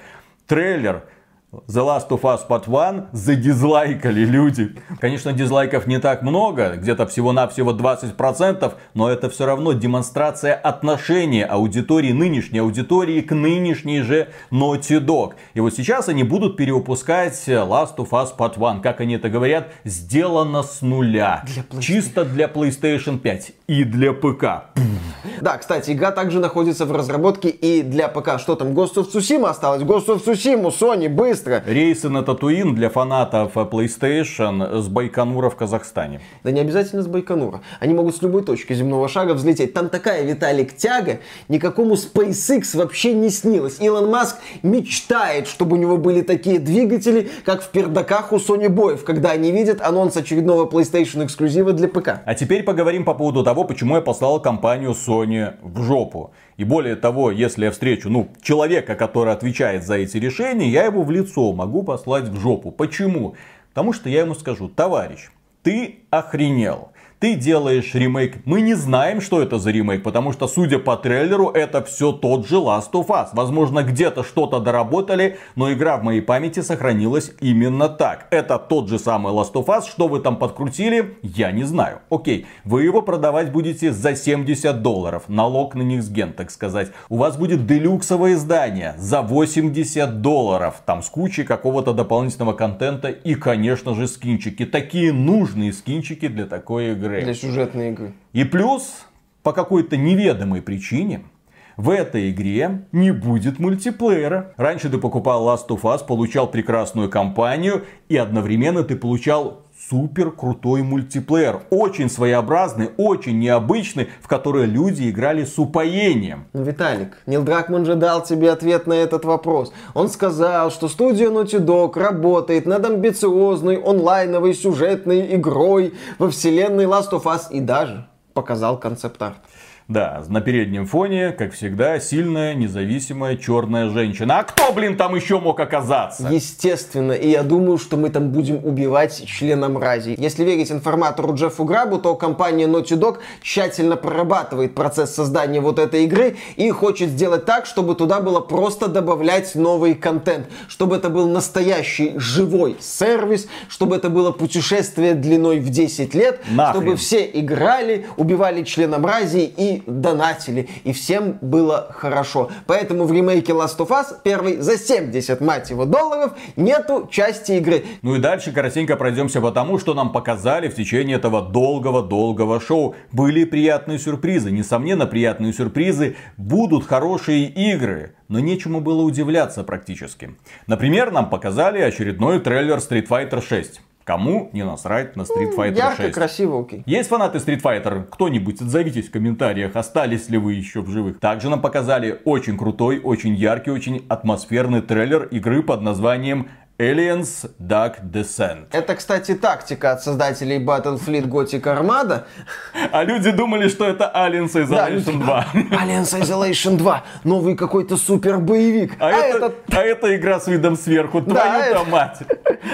Трейлер 0.46 1.04
The 1.68 1.84
Last 1.84 2.08
of 2.08 2.22
Us 2.22 2.40
Part 2.48 2.64
1 2.66 3.08
задизлайкали 3.12 4.24
люди. 4.24 4.74
Конечно, 5.00 5.32
дизлайков 5.32 5.86
не 5.86 5.98
так 6.00 6.22
много, 6.22 6.76
где-то 6.76 7.06
всего-навсего 7.06 7.72
20%, 7.72 8.72
но 8.94 9.10
это 9.10 9.30
все 9.30 9.46
равно 9.46 9.72
демонстрация 9.72 10.54
отношения 10.54 11.44
аудитории, 11.44 12.12
нынешней 12.12 12.58
аудитории 12.58 13.20
к 13.20 13.34
нынешней 13.34 14.02
же 14.02 14.28
Naughty 14.50 14.98
Dog. 15.00 15.34
И 15.54 15.60
вот 15.60 15.74
сейчас 15.74 16.08
они 16.08 16.24
будут 16.24 16.56
перевыпускать 16.56 17.34
Last 17.46 17.96
of 17.96 18.10
Us 18.10 18.28
Part 18.36 18.54
1, 18.56 18.82
как 18.82 19.00
они 19.00 19.14
это 19.14 19.28
говорят, 19.28 19.68
сделано 19.84 20.62
с 20.62 20.82
нуля. 20.82 21.44
Для 21.46 21.80
Чисто 21.80 22.24
для 22.24 22.46
PlayStation 22.46 23.18
5 23.18 23.52
и 23.68 23.84
для 23.84 24.12
ПК. 24.12 24.70
Да, 25.40 25.58
кстати, 25.58 25.92
игра 25.92 26.10
также 26.10 26.40
находится 26.40 26.86
в 26.86 26.92
разработке 26.92 27.48
и 27.48 27.82
для 27.82 28.08
ПК. 28.08 28.38
Что 28.38 28.54
там, 28.54 28.68
Ghost 28.68 28.94
of 28.94 29.10
Tsushima 29.12 29.48
осталось? 29.48 29.82
Ghost 29.82 30.06
of 30.06 30.24
Tsushima, 30.24 30.72
Sony, 30.76 31.08
быстро! 31.08 31.43
Рейсы 31.46 32.08
на 32.08 32.22
Татуин 32.22 32.74
для 32.74 32.88
фанатов 32.90 33.54
PlayStation 33.56 34.80
с 34.80 34.88
Байконура 34.88 35.50
в 35.50 35.56
Казахстане. 35.56 36.20
Да 36.42 36.50
не 36.50 36.60
обязательно 36.60 37.02
с 37.02 37.06
Байконура. 37.06 37.60
Они 37.80 37.94
могут 37.94 38.16
с 38.16 38.22
любой 38.22 38.42
точки 38.42 38.72
земного 38.72 39.08
шага 39.08 39.34
взлететь. 39.34 39.74
Там 39.74 39.88
такая, 39.88 40.24
Виталик, 40.24 40.76
тяга, 40.76 41.20
никакому 41.48 41.94
SpaceX 41.94 42.76
вообще 42.76 43.12
не 43.12 43.30
снилось. 43.30 43.80
Илон 43.80 44.10
Маск 44.10 44.36
мечтает, 44.62 45.48
чтобы 45.48 45.76
у 45.76 45.80
него 45.80 45.96
были 45.96 46.22
такие 46.22 46.58
двигатели, 46.58 47.28
как 47.44 47.62
в 47.62 47.70
пердаках 47.70 48.32
у 48.32 48.36
Sony 48.36 48.68
Боев, 48.68 49.04
когда 49.04 49.30
они 49.30 49.52
видят 49.52 49.80
анонс 49.80 50.16
очередного 50.16 50.66
PlayStation 50.68 51.24
эксклюзива 51.24 51.72
для 51.72 51.88
ПК. 51.88 52.20
А 52.24 52.34
теперь 52.34 52.62
поговорим 52.62 53.04
по 53.04 53.14
поводу 53.14 53.42
того, 53.44 53.64
почему 53.64 53.96
я 53.96 54.00
послал 54.00 54.40
компанию 54.40 54.90
Sony 54.92 55.54
в 55.62 55.82
жопу. 55.82 56.32
И 56.56 56.64
более 56.64 56.94
того, 56.94 57.32
если 57.32 57.64
я 57.64 57.72
встречу 57.72 58.08
ну, 58.08 58.28
человека, 58.40 58.94
который 58.94 59.32
отвечает 59.32 59.84
за 59.84 59.96
эти 59.96 60.18
решения, 60.18 60.68
я 60.68 60.84
его 60.84 61.02
в 61.02 61.10
лицо 61.10 61.33
могу 61.52 61.82
послать 61.82 62.28
в 62.28 62.38
жопу. 62.40 62.70
Почему? 62.70 63.34
Потому 63.70 63.92
что 63.92 64.08
я 64.08 64.20
ему 64.20 64.34
скажу, 64.34 64.68
товарищ, 64.68 65.30
ты 65.62 66.00
охренел. 66.10 66.92
Ты 67.24 67.36
делаешь 67.36 67.94
ремейк. 67.94 68.44
Мы 68.44 68.60
не 68.60 68.74
знаем, 68.74 69.22
что 69.22 69.40
это 69.40 69.58
за 69.58 69.70
ремейк, 69.70 70.02
потому 70.02 70.32
что, 70.32 70.46
судя 70.46 70.78
по 70.78 70.94
трейлеру, 70.94 71.48
это 71.48 71.82
все 71.82 72.12
тот 72.12 72.46
же 72.46 72.56
Last 72.56 72.92
of 72.92 73.06
Us. 73.06 73.28
Возможно, 73.32 73.82
где-то 73.82 74.22
что-то 74.22 74.60
доработали, 74.60 75.38
но 75.56 75.72
игра 75.72 75.96
в 75.96 76.02
моей 76.02 76.20
памяти 76.20 76.60
сохранилась 76.60 77.32
именно 77.40 77.88
так. 77.88 78.26
Это 78.30 78.58
тот 78.58 78.90
же 78.90 78.98
самый 78.98 79.32
Last 79.32 79.54
of 79.54 79.64
Us, 79.68 79.88
что 79.88 80.06
вы 80.06 80.20
там 80.20 80.36
подкрутили, 80.36 81.16
я 81.22 81.50
не 81.50 81.64
знаю. 81.64 82.00
Окей, 82.10 82.44
вы 82.62 82.82
его 82.82 83.00
продавать 83.00 83.52
будете 83.52 83.90
за 83.90 84.14
70 84.14 84.82
долларов, 84.82 85.22
налог 85.28 85.74
на 85.74 85.82
них 85.82 86.02
сген, 86.02 86.34
так 86.34 86.50
сказать. 86.50 86.90
У 87.08 87.16
вас 87.16 87.38
будет 87.38 87.66
делюксовое 87.66 88.34
издание 88.34 88.96
за 88.98 89.22
80 89.22 90.20
долларов, 90.20 90.82
там 90.84 91.02
с 91.02 91.08
кучей 91.08 91.44
какого-то 91.44 91.94
дополнительного 91.94 92.52
контента 92.52 93.08
и, 93.08 93.34
конечно 93.34 93.94
же, 93.94 94.08
скинчики. 94.08 94.66
Такие 94.66 95.14
нужные 95.14 95.72
скинчики 95.72 96.28
для 96.28 96.44
такой 96.44 96.92
игры. 97.18 97.32
Для 97.32 97.34
сюжетной 97.34 97.90
игры. 97.90 98.14
И 98.32 98.44
плюс, 98.44 99.06
по 99.42 99.52
какой-то 99.52 99.96
неведомой 99.96 100.62
причине, 100.62 101.24
в 101.76 101.90
этой 101.90 102.30
игре 102.30 102.86
не 102.92 103.10
будет 103.10 103.58
мультиплеера. 103.58 104.54
Раньше 104.56 104.88
ты 104.88 104.98
покупал 104.98 105.46
Last 105.48 105.68
of 105.68 105.82
Us, 105.82 106.06
получал 106.06 106.50
прекрасную 106.50 107.10
кампанию 107.10 107.84
и 108.08 108.16
одновременно 108.16 108.84
ты 108.84 108.96
получал 108.96 109.63
супер 109.90 110.30
крутой 110.30 110.82
мультиплеер. 110.82 111.62
Очень 111.70 112.08
своеобразный, 112.10 112.90
очень 112.96 113.38
необычный, 113.38 114.08
в 114.20 114.28
который 114.28 114.66
люди 114.66 115.10
играли 115.10 115.44
с 115.44 115.58
упоением. 115.58 116.46
Виталик, 116.52 117.18
Нил 117.26 117.42
Дракман 117.42 117.84
же 117.84 117.94
дал 117.94 118.22
тебе 118.22 118.50
ответ 118.50 118.86
на 118.86 118.94
этот 118.94 119.24
вопрос. 119.24 119.72
Он 119.94 120.08
сказал, 120.08 120.70
что 120.70 120.88
студия 120.88 121.30
Naughty 121.30 121.64
Dog 121.64 121.98
работает 121.98 122.66
над 122.66 122.84
амбициозной 122.86 123.76
онлайновой 123.76 124.54
сюжетной 124.54 125.34
игрой 125.36 125.94
во 126.18 126.30
вселенной 126.30 126.84
Last 126.84 127.10
of 127.10 127.24
Us 127.24 127.42
и 127.50 127.60
даже 127.60 128.06
показал 128.34 128.78
концепт-арт. 128.78 129.36
Да, 129.86 130.22
на 130.28 130.40
переднем 130.40 130.86
фоне, 130.86 131.32
как 131.32 131.52
всегда, 131.52 132.00
сильная, 132.00 132.54
независимая 132.54 133.36
черная 133.36 133.90
женщина. 133.90 134.38
А 134.38 134.42
кто, 134.42 134.72
блин, 134.72 134.96
там 134.96 135.14
еще 135.14 135.38
мог 135.38 135.60
оказаться? 135.60 136.26
Естественно, 136.30 137.12
и 137.12 137.28
я 137.28 137.42
думаю, 137.42 137.76
что 137.76 137.98
мы 137.98 138.08
там 138.08 138.30
будем 138.30 138.64
убивать 138.64 139.26
члена 139.26 139.68
мрази. 139.68 140.14
Если 140.16 140.42
верить 140.42 140.72
информатору 140.72 141.34
Джеффу 141.34 141.64
Грабу, 141.64 141.98
то 141.98 142.14
компания 142.14 142.66
Naughty 142.66 142.98
Dog 142.98 143.18
тщательно 143.42 143.96
прорабатывает 143.96 144.74
процесс 144.74 145.14
создания 145.14 145.60
вот 145.60 145.78
этой 145.78 146.04
игры 146.04 146.38
и 146.56 146.70
хочет 146.70 147.10
сделать 147.10 147.44
так, 147.44 147.66
чтобы 147.66 147.94
туда 147.94 148.20
было 148.20 148.40
просто 148.40 148.88
добавлять 148.88 149.54
новый 149.54 149.94
контент, 149.94 150.46
чтобы 150.66 150.96
это 150.96 151.10
был 151.10 151.28
настоящий 151.28 152.14
живой 152.16 152.78
сервис, 152.80 153.48
чтобы 153.68 153.96
это 153.96 154.08
было 154.08 154.32
путешествие 154.32 155.12
длиной 155.12 155.60
в 155.60 155.68
10 155.68 156.14
лет, 156.14 156.40
Нахрен. 156.50 156.80
чтобы 156.80 156.96
все 156.96 157.30
играли, 157.30 158.06
убивали 158.16 158.62
члена 158.62 158.98
мрази 158.98 159.52
и 159.54 159.73
донатили, 159.86 160.68
и 160.84 160.92
всем 160.92 161.38
было 161.40 161.88
хорошо. 161.90 162.50
Поэтому 162.66 163.04
в 163.04 163.12
ремейке 163.12 163.52
Last 163.52 163.78
of 163.78 163.88
Us 163.88 164.16
первый 164.22 164.58
за 164.58 164.78
70, 164.78 165.40
мать 165.40 165.70
его, 165.70 165.84
долларов 165.84 166.32
нету 166.56 167.08
части 167.10 167.52
игры. 167.52 167.84
Ну 168.02 168.16
и 168.16 168.18
дальше 168.18 168.52
коротенько 168.52 168.96
пройдемся 168.96 169.40
по 169.40 169.50
тому, 169.50 169.78
что 169.78 169.94
нам 169.94 170.12
показали 170.12 170.68
в 170.68 170.74
течение 170.74 171.16
этого 171.16 171.42
долгого-долгого 171.42 172.60
шоу. 172.60 172.94
Были 173.12 173.44
приятные 173.44 173.98
сюрпризы, 173.98 174.50
несомненно 174.50 175.06
приятные 175.06 175.52
сюрпризы, 175.52 176.16
будут 176.36 176.86
хорошие 176.86 177.46
игры. 177.46 178.14
Но 178.28 178.40
нечему 178.40 178.80
было 178.80 179.02
удивляться 179.02 179.64
практически. 179.64 180.36
Например, 180.66 181.10
нам 181.10 181.28
показали 181.28 181.80
очередной 181.80 182.40
трейлер 182.40 182.78
Street 182.78 183.06
Fighter 183.06 183.42
6. 183.46 183.80
Кому 184.04 184.50
не 184.52 184.64
насрать 184.64 185.16
на 185.16 185.22
Street 185.22 185.56
Fighter 185.56 185.76
Ярко, 185.78 186.02
6? 186.02 186.14
красиво, 186.14 186.60
окей. 186.60 186.82
Есть 186.84 187.08
фанаты 187.08 187.38
Street 187.38 187.62
Fighter? 187.62 188.04
Кто-нибудь 188.10 188.60
отзовитесь 188.60 189.08
в 189.08 189.10
комментариях, 189.10 189.76
остались 189.76 190.28
ли 190.28 190.36
вы 190.36 190.52
еще 190.52 190.82
в 190.82 190.90
живых. 190.90 191.20
Также 191.20 191.48
нам 191.48 191.62
показали 191.62 192.20
очень 192.26 192.58
крутой, 192.58 193.00
очень 193.02 193.34
яркий, 193.34 193.70
очень 193.70 194.04
атмосферный 194.10 194.82
трейлер 194.82 195.24
игры 195.24 195.62
под 195.62 195.80
названием 195.80 196.50
Aliens 196.78 197.46
Dark 197.60 198.02
Descent. 198.02 198.66
Это, 198.72 198.96
кстати, 198.96 199.34
тактика 199.34 199.92
от 199.92 200.02
создателей 200.02 200.58
Battlefleet 200.58 201.28
Gothic 201.28 201.62
Armada. 201.62 202.24
А 202.90 203.04
люди 203.04 203.30
думали, 203.30 203.68
что 203.68 203.84
это 203.86 204.10
Aliens 204.12 204.54
Isolation 204.54 205.20
2. 205.20 205.46
Aliens 205.70 206.20
Isolation 206.20 206.76
2. 206.76 207.04
Новый 207.22 207.54
какой-то 207.54 207.96
супер 207.96 208.38
боевик. 208.38 208.94
А, 208.98 209.12
это, 209.12 209.52
а 209.70 209.82
это 209.82 210.16
игра 210.16 210.40
с 210.40 210.48
видом 210.48 210.76
сверху. 210.76 211.22
Твою-то 211.22 211.78
это- 211.80 211.84
мать. 211.84 212.18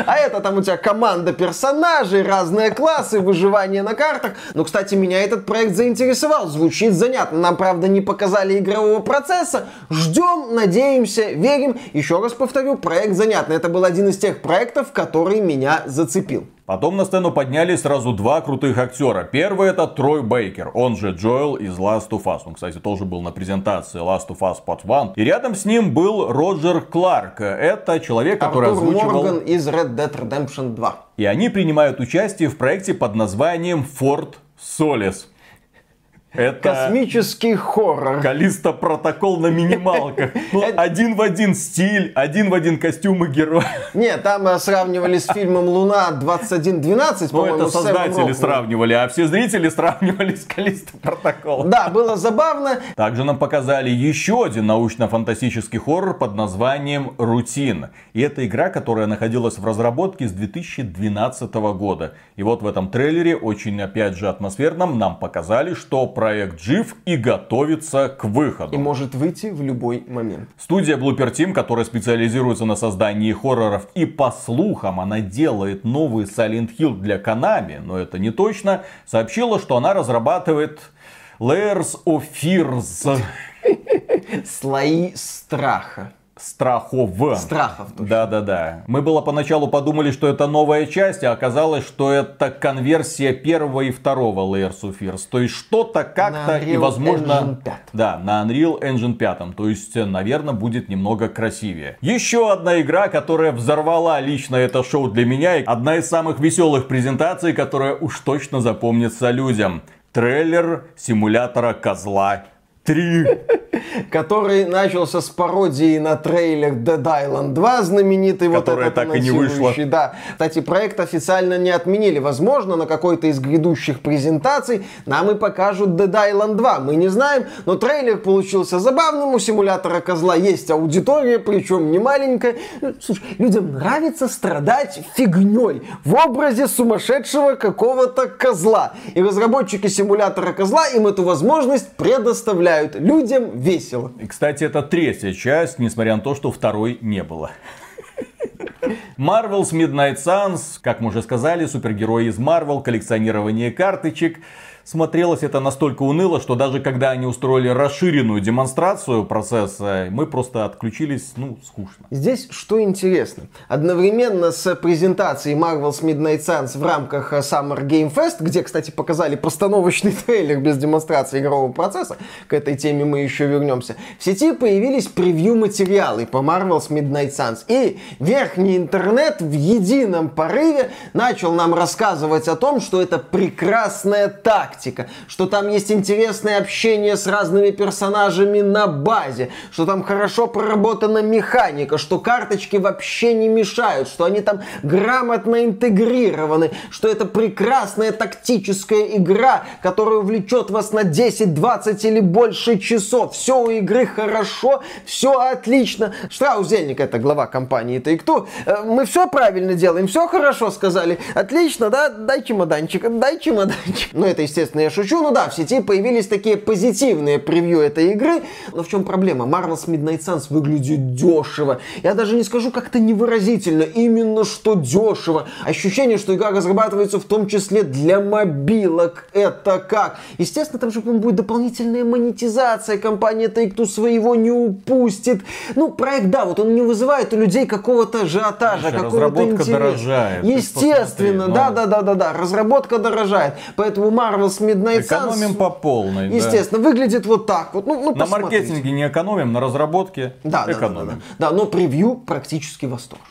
А 0.07 0.17
это 0.17 0.41
там 0.41 0.57
у 0.57 0.63
тебя 0.63 0.79
команда 0.79 1.35
персонажей, 1.35 2.23
разные 2.23 2.71
классы, 2.71 3.21
выживание 3.21 3.83
на 3.83 3.93
картах. 3.95 4.33
Но, 4.55 4.65
кстати, 4.65 4.95
меня 4.95 5.21
этот 5.23 5.45
проект 5.45 5.75
заинтересовал. 5.77 6.47
Звучит 6.47 6.95
занятно. 6.95 7.39
Нам, 7.39 7.57
правда, 7.59 7.87
не 7.87 8.01
показали 8.01 8.59
игрового 8.59 9.01
процесса. 9.01 9.67
Ждем, 9.91 10.55
надеемся, 10.55 11.33
верим. 11.33 11.79
Еще 11.93 12.19
раз 12.23 12.33
повторю, 12.33 12.77
проект 12.79 13.15
занятный. 13.15 13.57
Это 13.57 13.69
был 13.69 13.85
один 13.91 14.09
из 14.09 14.19
тех 14.19 14.41
проектов, 14.41 14.93
который 14.93 15.41
меня 15.41 15.83
зацепил. 15.87 16.47
Потом 16.65 16.97
на 16.97 17.05
сцену 17.05 17.33
поднялись 17.33 17.81
сразу 17.81 18.13
два 18.13 18.41
крутых 18.41 18.79
актера. 18.79 19.25
Первый 19.25 19.71
это 19.71 19.89
Трой 19.89 20.23
Бейкер, 20.23 20.71
он 20.73 20.97
же 20.97 21.11
Джоэл 21.11 21.57
из 21.57 21.77
Last 21.77 22.11
of 22.11 22.23
Us. 22.23 22.43
Он, 22.45 22.55
кстати, 22.55 22.79
тоже 22.79 23.05
был 23.05 23.23
на 23.23 23.33
презентации 23.33 23.99
Last 23.99 24.29
of 24.29 24.39
Us 24.39 24.59
Part 24.65 24.83
1. 24.85 25.15
И 25.17 25.25
рядом 25.25 25.57
с 25.57 25.65
ним 25.65 25.93
был 25.93 26.33
Роджер 26.33 26.83
Кларк. 26.83 27.41
Это 27.41 27.99
человек, 27.99 28.39
который 28.39 28.69
Артур 28.69 28.85
озвучивал... 28.85 29.23
Морган 29.25 29.39
из 29.39 29.67
Red 29.67 29.97
Dead 29.97 30.13
Redemption 30.13 30.75
2. 30.75 30.97
И 31.17 31.25
они 31.25 31.49
принимают 31.49 31.99
участие 31.99 32.49
в 32.49 32.57
проекте 32.57 32.95
под 32.95 33.17
названием 33.17 33.83
Форт 33.83 34.39
Солис. 34.57 35.29
Это 36.33 36.61
Космический 36.61 37.57
хоррор. 37.57 38.21
Калиста 38.21 38.73
протокол 38.73 39.39
на 39.41 39.49
минималках. 39.49 40.31
Ну, 40.53 40.63
Это- 40.63 40.81
один 40.81 41.15
в 41.15 41.21
один 41.23 41.55
стиль, 41.55 42.13
один 42.15 42.51
в 42.51 42.55
один 42.55 42.79
костюмы 42.79 43.29
героя. 43.29 43.67
Нет, 43.95 44.23
там 44.23 44.47
э, 44.49 44.59
сравнивали 44.59 45.19
с 45.19 45.27
фильмом 45.27 45.67
«Луна 45.69 46.11
2112», 46.21 47.19
Ну, 47.21 47.29
по-моему, 47.29 47.57
это 47.57 47.69
с 47.69 47.73
Сэмом 47.73 47.85
создатели 47.85 48.33
сравнивали, 48.33 48.93
а 48.95 49.09
все 49.09 49.27
зрители 49.27 49.69
сравнивали 49.69 50.35
с 50.35 50.45
Калиста 50.45 50.97
протоколом. 50.99 51.71
Да, 51.71 51.89
было 51.89 52.17
забавно. 52.17 52.81
Также 52.97 53.25
нам 53.25 53.39
показали 53.39 53.91
еще 53.91 54.45
один 54.45 54.67
научно-фантастический 54.67 55.79
хоррор 55.79 56.17
под 56.19 56.35
названием 56.35 57.15
«Рутин». 57.19 57.89
И 58.13 58.21
это 58.21 58.47
игра, 58.47 58.71
которая 58.71 59.07
находилась 59.07 59.59
в 59.59 59.65
разработке 59.67 60.29
с 60.29 60.33
2012 60.33 61.55
года. 61.55 62.15
И 62.37 62.43
вот 62.43 62.63
в 62.63 62.67
этом 62.67 62.91
трейлере, 62.91 63.37
очень 63.37 63.81
опять 63.83 64.17
же 64.17 64.29
атмосферном, 64.29 64.99
нам 64.99 65.17
показали, 65.17 65.75
что 65.75 66.07
проект 66.21 66.61
жив 66.61 66.97
и 67.07 67.17
готовится 67.17 68.11
к 68.11 68.25
выходу. 68.25 68.75
И 68.75 68.79
может 68.79 69.15
выйти 69.15 69.47
в 69.47 69.63
любой 69.63 70.05
момент. 70.07 70.51
Студия 70.59 70.99
Blooper 70.99 71.33
Team, 71.33 71.55
которая 71.55 71.87
специализируется 71.87 72.67
на 72.67 72.77
создании 72.77 73.33
хорроров 73.33 73.89
и 73.95 74.05
по 74.05 74.31
слухам 74.31 75.01
она 75.01 75.21
делает 75.21 75.83
новый 75.85 76.27
Silent 76.27 76.77
Hill 76.79 77.01
для 77.01 77.17
Konami, 77.17 77.81
но 77.81 77.97
это 77.97 78.19
не 78.19 78.31
точно, 78.33 78.85
сообщила, 79.07 79.59
что 79.59 79.79
она 79.79 79.95
разрабатывает 79.95 80.81
Layers 81.39 81.97
of 82.05 82.25
Fears 82.31 83.19
Слои 84.45 85.13
страха. 85.15 86.13
Страхов. 86.41 87.11
Страхов. 87.39 87.89
Да-да-да. 87.99 88.85
Мы 88.87 89.03
было 89.03 89.21
поначалу 89.21 89.69
подумали, 89.69 90.11
что 90.11 90.29
это 90.29 90.47
новая 90.47 90.87
часть, 90.87 91.25
а 91.25 91.33
оказалось, 91.33 91.87
что 91.87 92.11
это 92.11 92.51
конверсия 92.51 93.33
первого 93.33 93.83
и 93.83 93.91
второго 93.91 94.41
Layers 94.41 94.81
of 94.83 94.99
Fears. 94.99 95.23
То 95.31 95.41
есть 95.41 95.55
что-то 95.55 96.05
как-то 96.05 96.59
и 96.59 96.77
возможно... 96.77 97.33
Engine 97.33 97.63
5. 97.63 97.75
Да, 97.93 98.19
на 98.19 98.43
Unreal 98.45 98.81
Engine 98.81 99.15
5. 99.15 99.57
То 99.57 99.69
есть, 99.69 99.95
наверное, 99.95 100.55
будет 100.55 100.89
немного 100.89 101.29
красивее. 101.29 101.97
Еще 102.01 102.51
одна 102.51 102.81
игра, 102.81 103.09
которая 103.09 103.53
взорвала 103.53 104.21
лично 104.21 104.57
это 104.57 104.83
шоу 104.83 105.11
для 105.11 105.25
меня. 105.25 105.57
и 105.57 105.65
Одна 105.65 105.97
из 105.97 106.09
самых 106.09 106.41
веселых 106.41 106.89
презентаций, 106.89 107.53
которая 107.53 107.95
уж 107.95 108.19
точно 108.21 108.61
запомнится 108.61 109.31
людям. 109.31 109.83
Трейлер 110.13 110.87
симулятора 110.97 111.73
козла 111.73 112.45
3. 112.85 113.60
Который 114.11 114.65
начался 114.65 115.21
с 115.21 115.29
пародии 115.29 115.99
на 115.99 116.17
трейлер 116.17 116.73
Dead 116.73 117.03
Island 117.03 117.53
2, 117.53 117.83
знаменитый 117.83 118.49
вот 118.49 118.65
Которая 118.65 118.89
этот 118.89 118.95
так 118.95 119.17
и 119.17 119.21
не 119.21 119.31
анонсирующий. 119.31 119.85
Да. 119.85 120.15
Кстати, 120.33 120.61
проект 120.61 121.01
официально 121.01 121.59
не 121.59 121.71
отменили. 121.71 122.19
Возможно, 122.19 122.77
на 122.77 122.87
какой-то 122.87 123.27
из 123.27 123.39
грядущих 123.39 124.01
презентаций 124.01 124.87
нам 125.07 125.31
и 125.31 125.35
покажут 125.35 125.91
Dead 125.91 126.11
Island 126.11 126.55
2. 126.55 126.81
Мы 126.81 126.97
не 126.97 127.09
знаем, 127.09 127.45
но 127.67 127.77
трейлер 127.77 128.19
получился 128.19 128.79
забавным. 128.79 129.35
У 129.35 129.39
симулятора 129.39 130.01
козла 130.01 130.35
есть 130.37 130.71
аудитория, 130.71 131.39
причем 131.39 131.91
не 131.91 131.99
маленькая. 131.99 132.57
Слушай, 133.01 133.25
людям 133.39 133.73
нравится 133.73 134.29
страдать 134.29 135.01
фигней 135.15 135.83
в 136.05 136.15
образе 136.15 136.69
сумасшедшего 136.69 137.55
какого-то 137.55 138.29
козла. 138.29 138.93
И 139.15 139.23
разработчики 139.23 139.89
симулятора 139.89 140.53
козла 140.53 140.89
им 140.89 141.07
эту 141.07 141.25
возможность 141.25 141.91
предоставляют. 141.97 142.95
Людям 142.95 143.51
весело. 143.71 144.13
И, 144.21 144.27
кстати, 144.27 144.65
это 144.65 144.83
третья 144.83 145.33
часть, 145.33 145.79
несмотря 145.79 146.17
на 146.17 146.23
то, 146.23 146.35
что 146.35 146.51
второй 146.51 146.99
не 147.01 147.23
было. 147.23 147.51
Marvel's 149.17 149.73
Midnight 149.73 150.17
Suns, 150.17 150.79
как 150.81 151.01
мы 151.01 151.09
уже 151.09 151.23
сказали, 151.23 151.67
супергерои 151.67 152.29
из 152.29 152.39
Marvel, 152.39 152.83
коллекционирование 152.83 153.71
карточек 153.71 154.41
смотрелось 154.91 155.45
это 155.45 155.61
настолько 155.61 156.03
уныло, 156.03 156.41
что 156.41 156.57
даже 156.57 156.81
когда 156.81 157.11
они 157.11 157.25
устроили 157.25 157.69
расширенную 157.69 158.41
демонстрацию 158.41 159.25
процесса, 159.25 160.09
мы 160.11 160.27
просто 160.27 160.65
отключились, 160.65 161.33
ну, 161.37 161.59
скучно. 161.65 162.07
Здесь 162.11 162.49
что 162.51 162.83
интересно. 162.83 163.45
Одновременно 163.69 164.51
с 164.51 164.75
презентацией 164.75 165.57
Marvel's 165.57 166.03
Midnight 166.03 166.41
Suns 166.45 166.77
в 166.77 166.85
рамках 166.85 167.33
Summer 167.33 167.87
Game 167.87 168.13
Fest, 168.13 168.37
где, 168.41 168.65
кстати, 168.65 168.91
показали 168.91 169.37
постановочный 169.37 170.13
трейлер 170.27 170.59
без 170.59 170.77
демонстрации 170.77 171.39
игрового 171.39 171.71
процесса, 171.71 172.17
к 172.49 172.53
этой 172.53 172.77
теме 172.77 173.05
мы 173.05 173.21
еще 173.21 173.47
вернемся, 173.47 173.95
в 174.19 174.25
сети 174.25 174.53
появились 174.53 175.07
превью-материалы 175.07 176.27
по 176.27 176.39
Marvel's 176.39 176.91
Midnight 176.91 177.31
Suns. 177.31 177.61
И 177.69 178.01
верхний 178.19 178.77
интернет 178.77 179.41
в 179.41 179.53
едином 179.53 180.31
порыве 180.31 180.91
начал 181.13 181.53
нам 181.53 181.75
рассказывать 181.75 182.49
о 182.49 182.57
том, 182.57 182.81
что 182.81 183.01
это 183.01 183.19
прекрасная 183.19 184.27
тактика 184.27 184.80
тактика, 184.81 185.09
что 185.29 185.47
там 185.47 185.69
есть 185.69 185.93
интересное 185.93 186.59
общение 186.59 187.17
с 187.17 187.27
разными 187.27 187.71
персонажами 187.71 188.63
на 188.63 188.87
базе, 188.87 189.51
что 189.73 189.85
там 189.85 190.03
хорошо 190.03 190.47
проработана 190.47 191.19
механика, 191.23 191.99
что 191.99 192.19
карточки 192.19 192.77
вообще 192.77 193.35
не 193.35 193.49
мешают, 193.49 194.09
что 194.09 194.25
они 194.25 194.41
там 194.41 194.63
грамотно 194.83 195.65
интегрированы, 195.65 196.71
что 196.91 197.09
это 197.09 197.27
прекрасная 197.27 198.13
тактическая 198.13 199.17
игра, 199.17 199.65
которая 199.83 200.21
увлечет 200.21 200.71
вас 200.71 200.93
на 200.93 201.05
10, 201.05 201.55
20 201.55 202.05
или 202.05 202.21
больше 202.21 202.79
часов. 202.79 203.35
Все 203.35 203.61
у 203.61 203.69
игры 203.71 204.07
хорошо, 204.07 204.83
все 205.05 205.39
отлично. 205.39 206.15
Штраус 206.31 206.69
Зельник, 206.69 207.01
это 207.01 207.19
глава 207.19 207.47
компании 207.47 208.01
Take-Two, 208.01 208.49
э, 208.65 208.83
мы 208.85 209.05
все 209.05 209.29
правильно 209.29 209.75
делаем, 209.75 210.07
все 210.07 210.27
хорошо 210.27 210.71
сказали. 210.71 211.19
Отлично, 211.35 211.91
да? 211.91 212.09
Дай 212.09 212.43
чемоданчик, 212.43 213.19
дай 213.19 213.39
чемоданчик. 213.39 214.11
Ну, 214.21 214.27
это, 214.27 214.43
естественно, 214.43 214.60
естественно, 214.61 214.83
я 214.83 214.91
шучу. 214.91 215.23
Ну 215.23 215.31
да, 215.31 215.49
в 215.49 215.55
сети 215.55 215.81
появились 215.81 216.27
такие 216.27 216.57
позитивные 216.57 217.39
превью 217.39 217.81
этой 217.81 218.13
игры. 218.13 218.43
Но 218.73 218.83
в 218.83 218.89
чем 218.89 219.05
проблема? 219.05 219.47
Marvel's 219.47 219.87
Midnight 219.87 220.21
Suns 220.21 220.45
выглядит 220.51 221.15
дешево. 221.15 221.81
Я 222.03 222.15
даже 222.15 222.37
не 222.37 222.45
скажу 222.45 222.71
как-то 222.71 222.99
невыразительно. 222.99 223.83
Именно 223.83 224.45
что 224.45 224.75
дешево. 224.75 225.49
Ощущение, 225.65 226.19
что 226.19 226.35
игра 226.35 226.51
разрабатывается 226.51 227.19
в 227.19 227.25
том 227.25 227.47
числе 227.47 227.83
для 227.83 228.21
мобилок. 228.21 229.27
Это 229.33 229.79
как? 229.79 230.19
Естественно, 230.39 230.79
там 230.79 230.91
же 230.91 231.01
будет 231.01 231.37
дополнительная 231.37 232.05
монетизация. 232.05 232.99
Компания 232.99 233.47
Take-Two 233.47 233.87
своего 233.87 234.35
не 234.35 234.51
упустит. 234.51 235.41
Ну, 235.75 235.91
проект, 235.91 236.27
да, 236.27 236.45
вот 236.45 236.61
он 236.61 236.75
не 236.75 236.83
вызывает 236.83 237.33
у 237.33 237.37
людей 237.37 237.67
какого-то 237.67 238.23
ажиотажа, 238.23 238.93
какого-то 238.93 239.43
интереса. 239.43 239.73
дорожает. 239.73 240.45
Естественно, 240.45 241.49
да, 241.49 241.71
да, 241.71 241.87
да, 241.87 242.03
да, 242.03 242.15
да. 242.15 242.33
Разработка 242.33 242.99
дорожает. 242.99 243.55
Поэтому 243.77 244.11
Marvel's 244.51 244.61
Midnight 244.61 245.01
Экономим 245.01 245.55
по 245.55 245.71
полной. 245.71 246.29
Естественно, 246.29 246.83
да. 246.83 246.89
выглядит 246.89 247.27
вот 247.27 247.47
так 247.47 247.75
вот. 247.75 247.87
Ну, 247.87 248.03
ну, 248.03 248.15
на 248.15 248.27
маркетинге 248.27 248.91
не 248.91 249.07
экономим, 249.07 249.53
на 249.53 249.61
разработке 249.61 250.35
да, 250.45 250.67
экономим. 250.69 251.07
Да, 251.07 251.15
да, 251.15 251.21
да. 251.39 251.51
да, 251.51 251.57
но 251.57 251.67
превью 251.67 252.17
практически 252.17 252.87
восторг. 252.87 253.23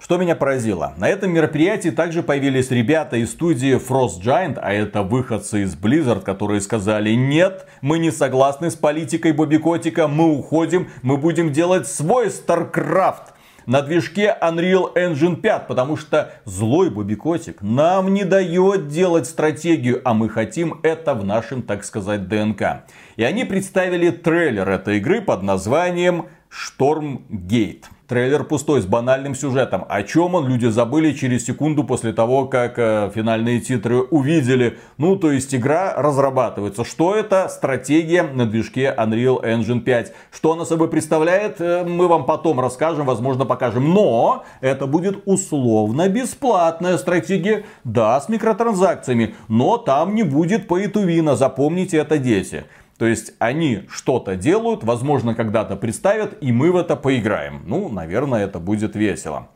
Что 0.00 0.16
меня 0.16 0.36
поразило? 0.36 0.94
На 0.96 1.08
этом 1.08 1.32
мероприятии 1.32 1.90
также 1.90 2.22
появились 2.22 2.70
ребята 2.70 3.16
из 3.16 3.32
студии 3.32 3.76
Frost 3.76 4.22
Giant, 4.22 4.58
а 4.62 4.72
это 4.72 5.02
выходцы 5.02 5.64
из 5.64 5.74
Blizzard, 5.74 6.22
которые 6.22 6.60
сказали, 6.60 7.10
нет, 7.10 7.66
мы 7.82 7.98
не 7.98 8.12
согласны 8.12 8.70
с 8.70 8.76
политикой 8.76 9.32
Бобби 9.32 9.56
Котика, 9.56 10.06
мы 10.06 10.38
уходим, 10.38 10.88
мы 11.02 11.16
будем 11.16 11.52
делать 11.52 11.88
свой 11.88 12.28
StarCraft 12.28 13.34
на 13.68 13.82
движке 13.82 14.34
Unreal 14.40 14.94
Engine 14.94 15.36
5, 15.36 15.66
потому 15.66 15.98
что 15.98 16.32
злой 16.46 16.88
Бобикотик 16.88 17.60
нам 17.60 18.14
не 18.14 18.24
дает 18.24 18.88
делать 18.88 19.26
стратегию, 19.26 20.00
а 20.06 20.14
мы 20.14 20.30
хотим 20.30 20.80
это 20.82 21.12
в 21.14 21.22
нашем, 21.22 21.62
так 21.62 21.84
сказать, 21.84 22.28
ДНК. 22.28 22.86
И 23.16 23.22
они 23.22 23.44
представили 23.44 24.10
трейлер 24.10 24.66
этой 24.70 24.96
игры 24.96 25.20
под 25.20 25.42
названием 25.42 26.28
Stormgate. 26.50 27.84
Трейлер 28.08 28.42
пустой, 28.44 28.80
с 28.80 28.86
банальным 28.86 29.34
сюжетом. 29.34 29.84
О 29.86 30.02
чем 30.02 30.34
он, 30.34 30.48
люди 30.48 30.64
забыли 30.64 31.12
через 31.12 31.44
секунду 31.44 31.84
после 31.84 32.14
того, 32.14 32.46
как 32.46 32.78
э, 32.78 33.10
финальные 33.14 33.60
титры 33.60 34.00
увидели. 34.00 34.78
Ну, 34.96 35.16
то 35.16 35.30
есть 35.30 35.54
игра 35.54 35.92
разрабатывается. 35.94 36.86
Что 36.86 37.14
это? 37.14 37.50
Стратегия 37.50 38.22
на 38.22 38.46
движке 38.46 38.94
Unreal 38.96 39.44
Engine 39.44 39.80
5. 39.80 40.14
Что 40.32 40.52
она 40.54 40.64
собой 40.64 40.88
представляет, 40.88 41.60
э, 41.60 41.84
мы 41.84 42.08
вам 42.08 42.24
потом 42.24 42.60
расскажем, 42.60 43.04
возможно 43.04 43.44
покажем. 43.44 43.92
Но 43.92 44.42
это 44.62 44.86
будет 44.86 45.24
условно 45.26 46.08
бесплатная 46.08 46.96
стратегия. 46.96 47.66
Да, 47.84 48.18
с 48.18 48.30
микротранзакциями. 48.30 49.34
Но 49.48 49.76
там 49.76 50.14
не 50.14 50.22
будет 50.22 50.66
паэтувина. 50.66 51.36
Запомните 51.36 51.98
это, 51.98 52.16
дети. 52.16 52.64
То 52.98 53.06
есть 53.06 53.32
они 53.38 53.84
что-то 53.88 54.34
делают, 54.34 54.82
возможно, 54.82 55.34
когда-то 55.34 55.76
представят, 55.76 56.36
и 56.42 56.50
мы 56.50 56.72
в 56.72 56.76
это 56.76 56.96
поиграем. 56.96 57.62
Ну, 57.64 57.88
наверное, 57.88 58.44
это 58.44 58.58
будет 58.58 58.96
весело. 58.96 59.48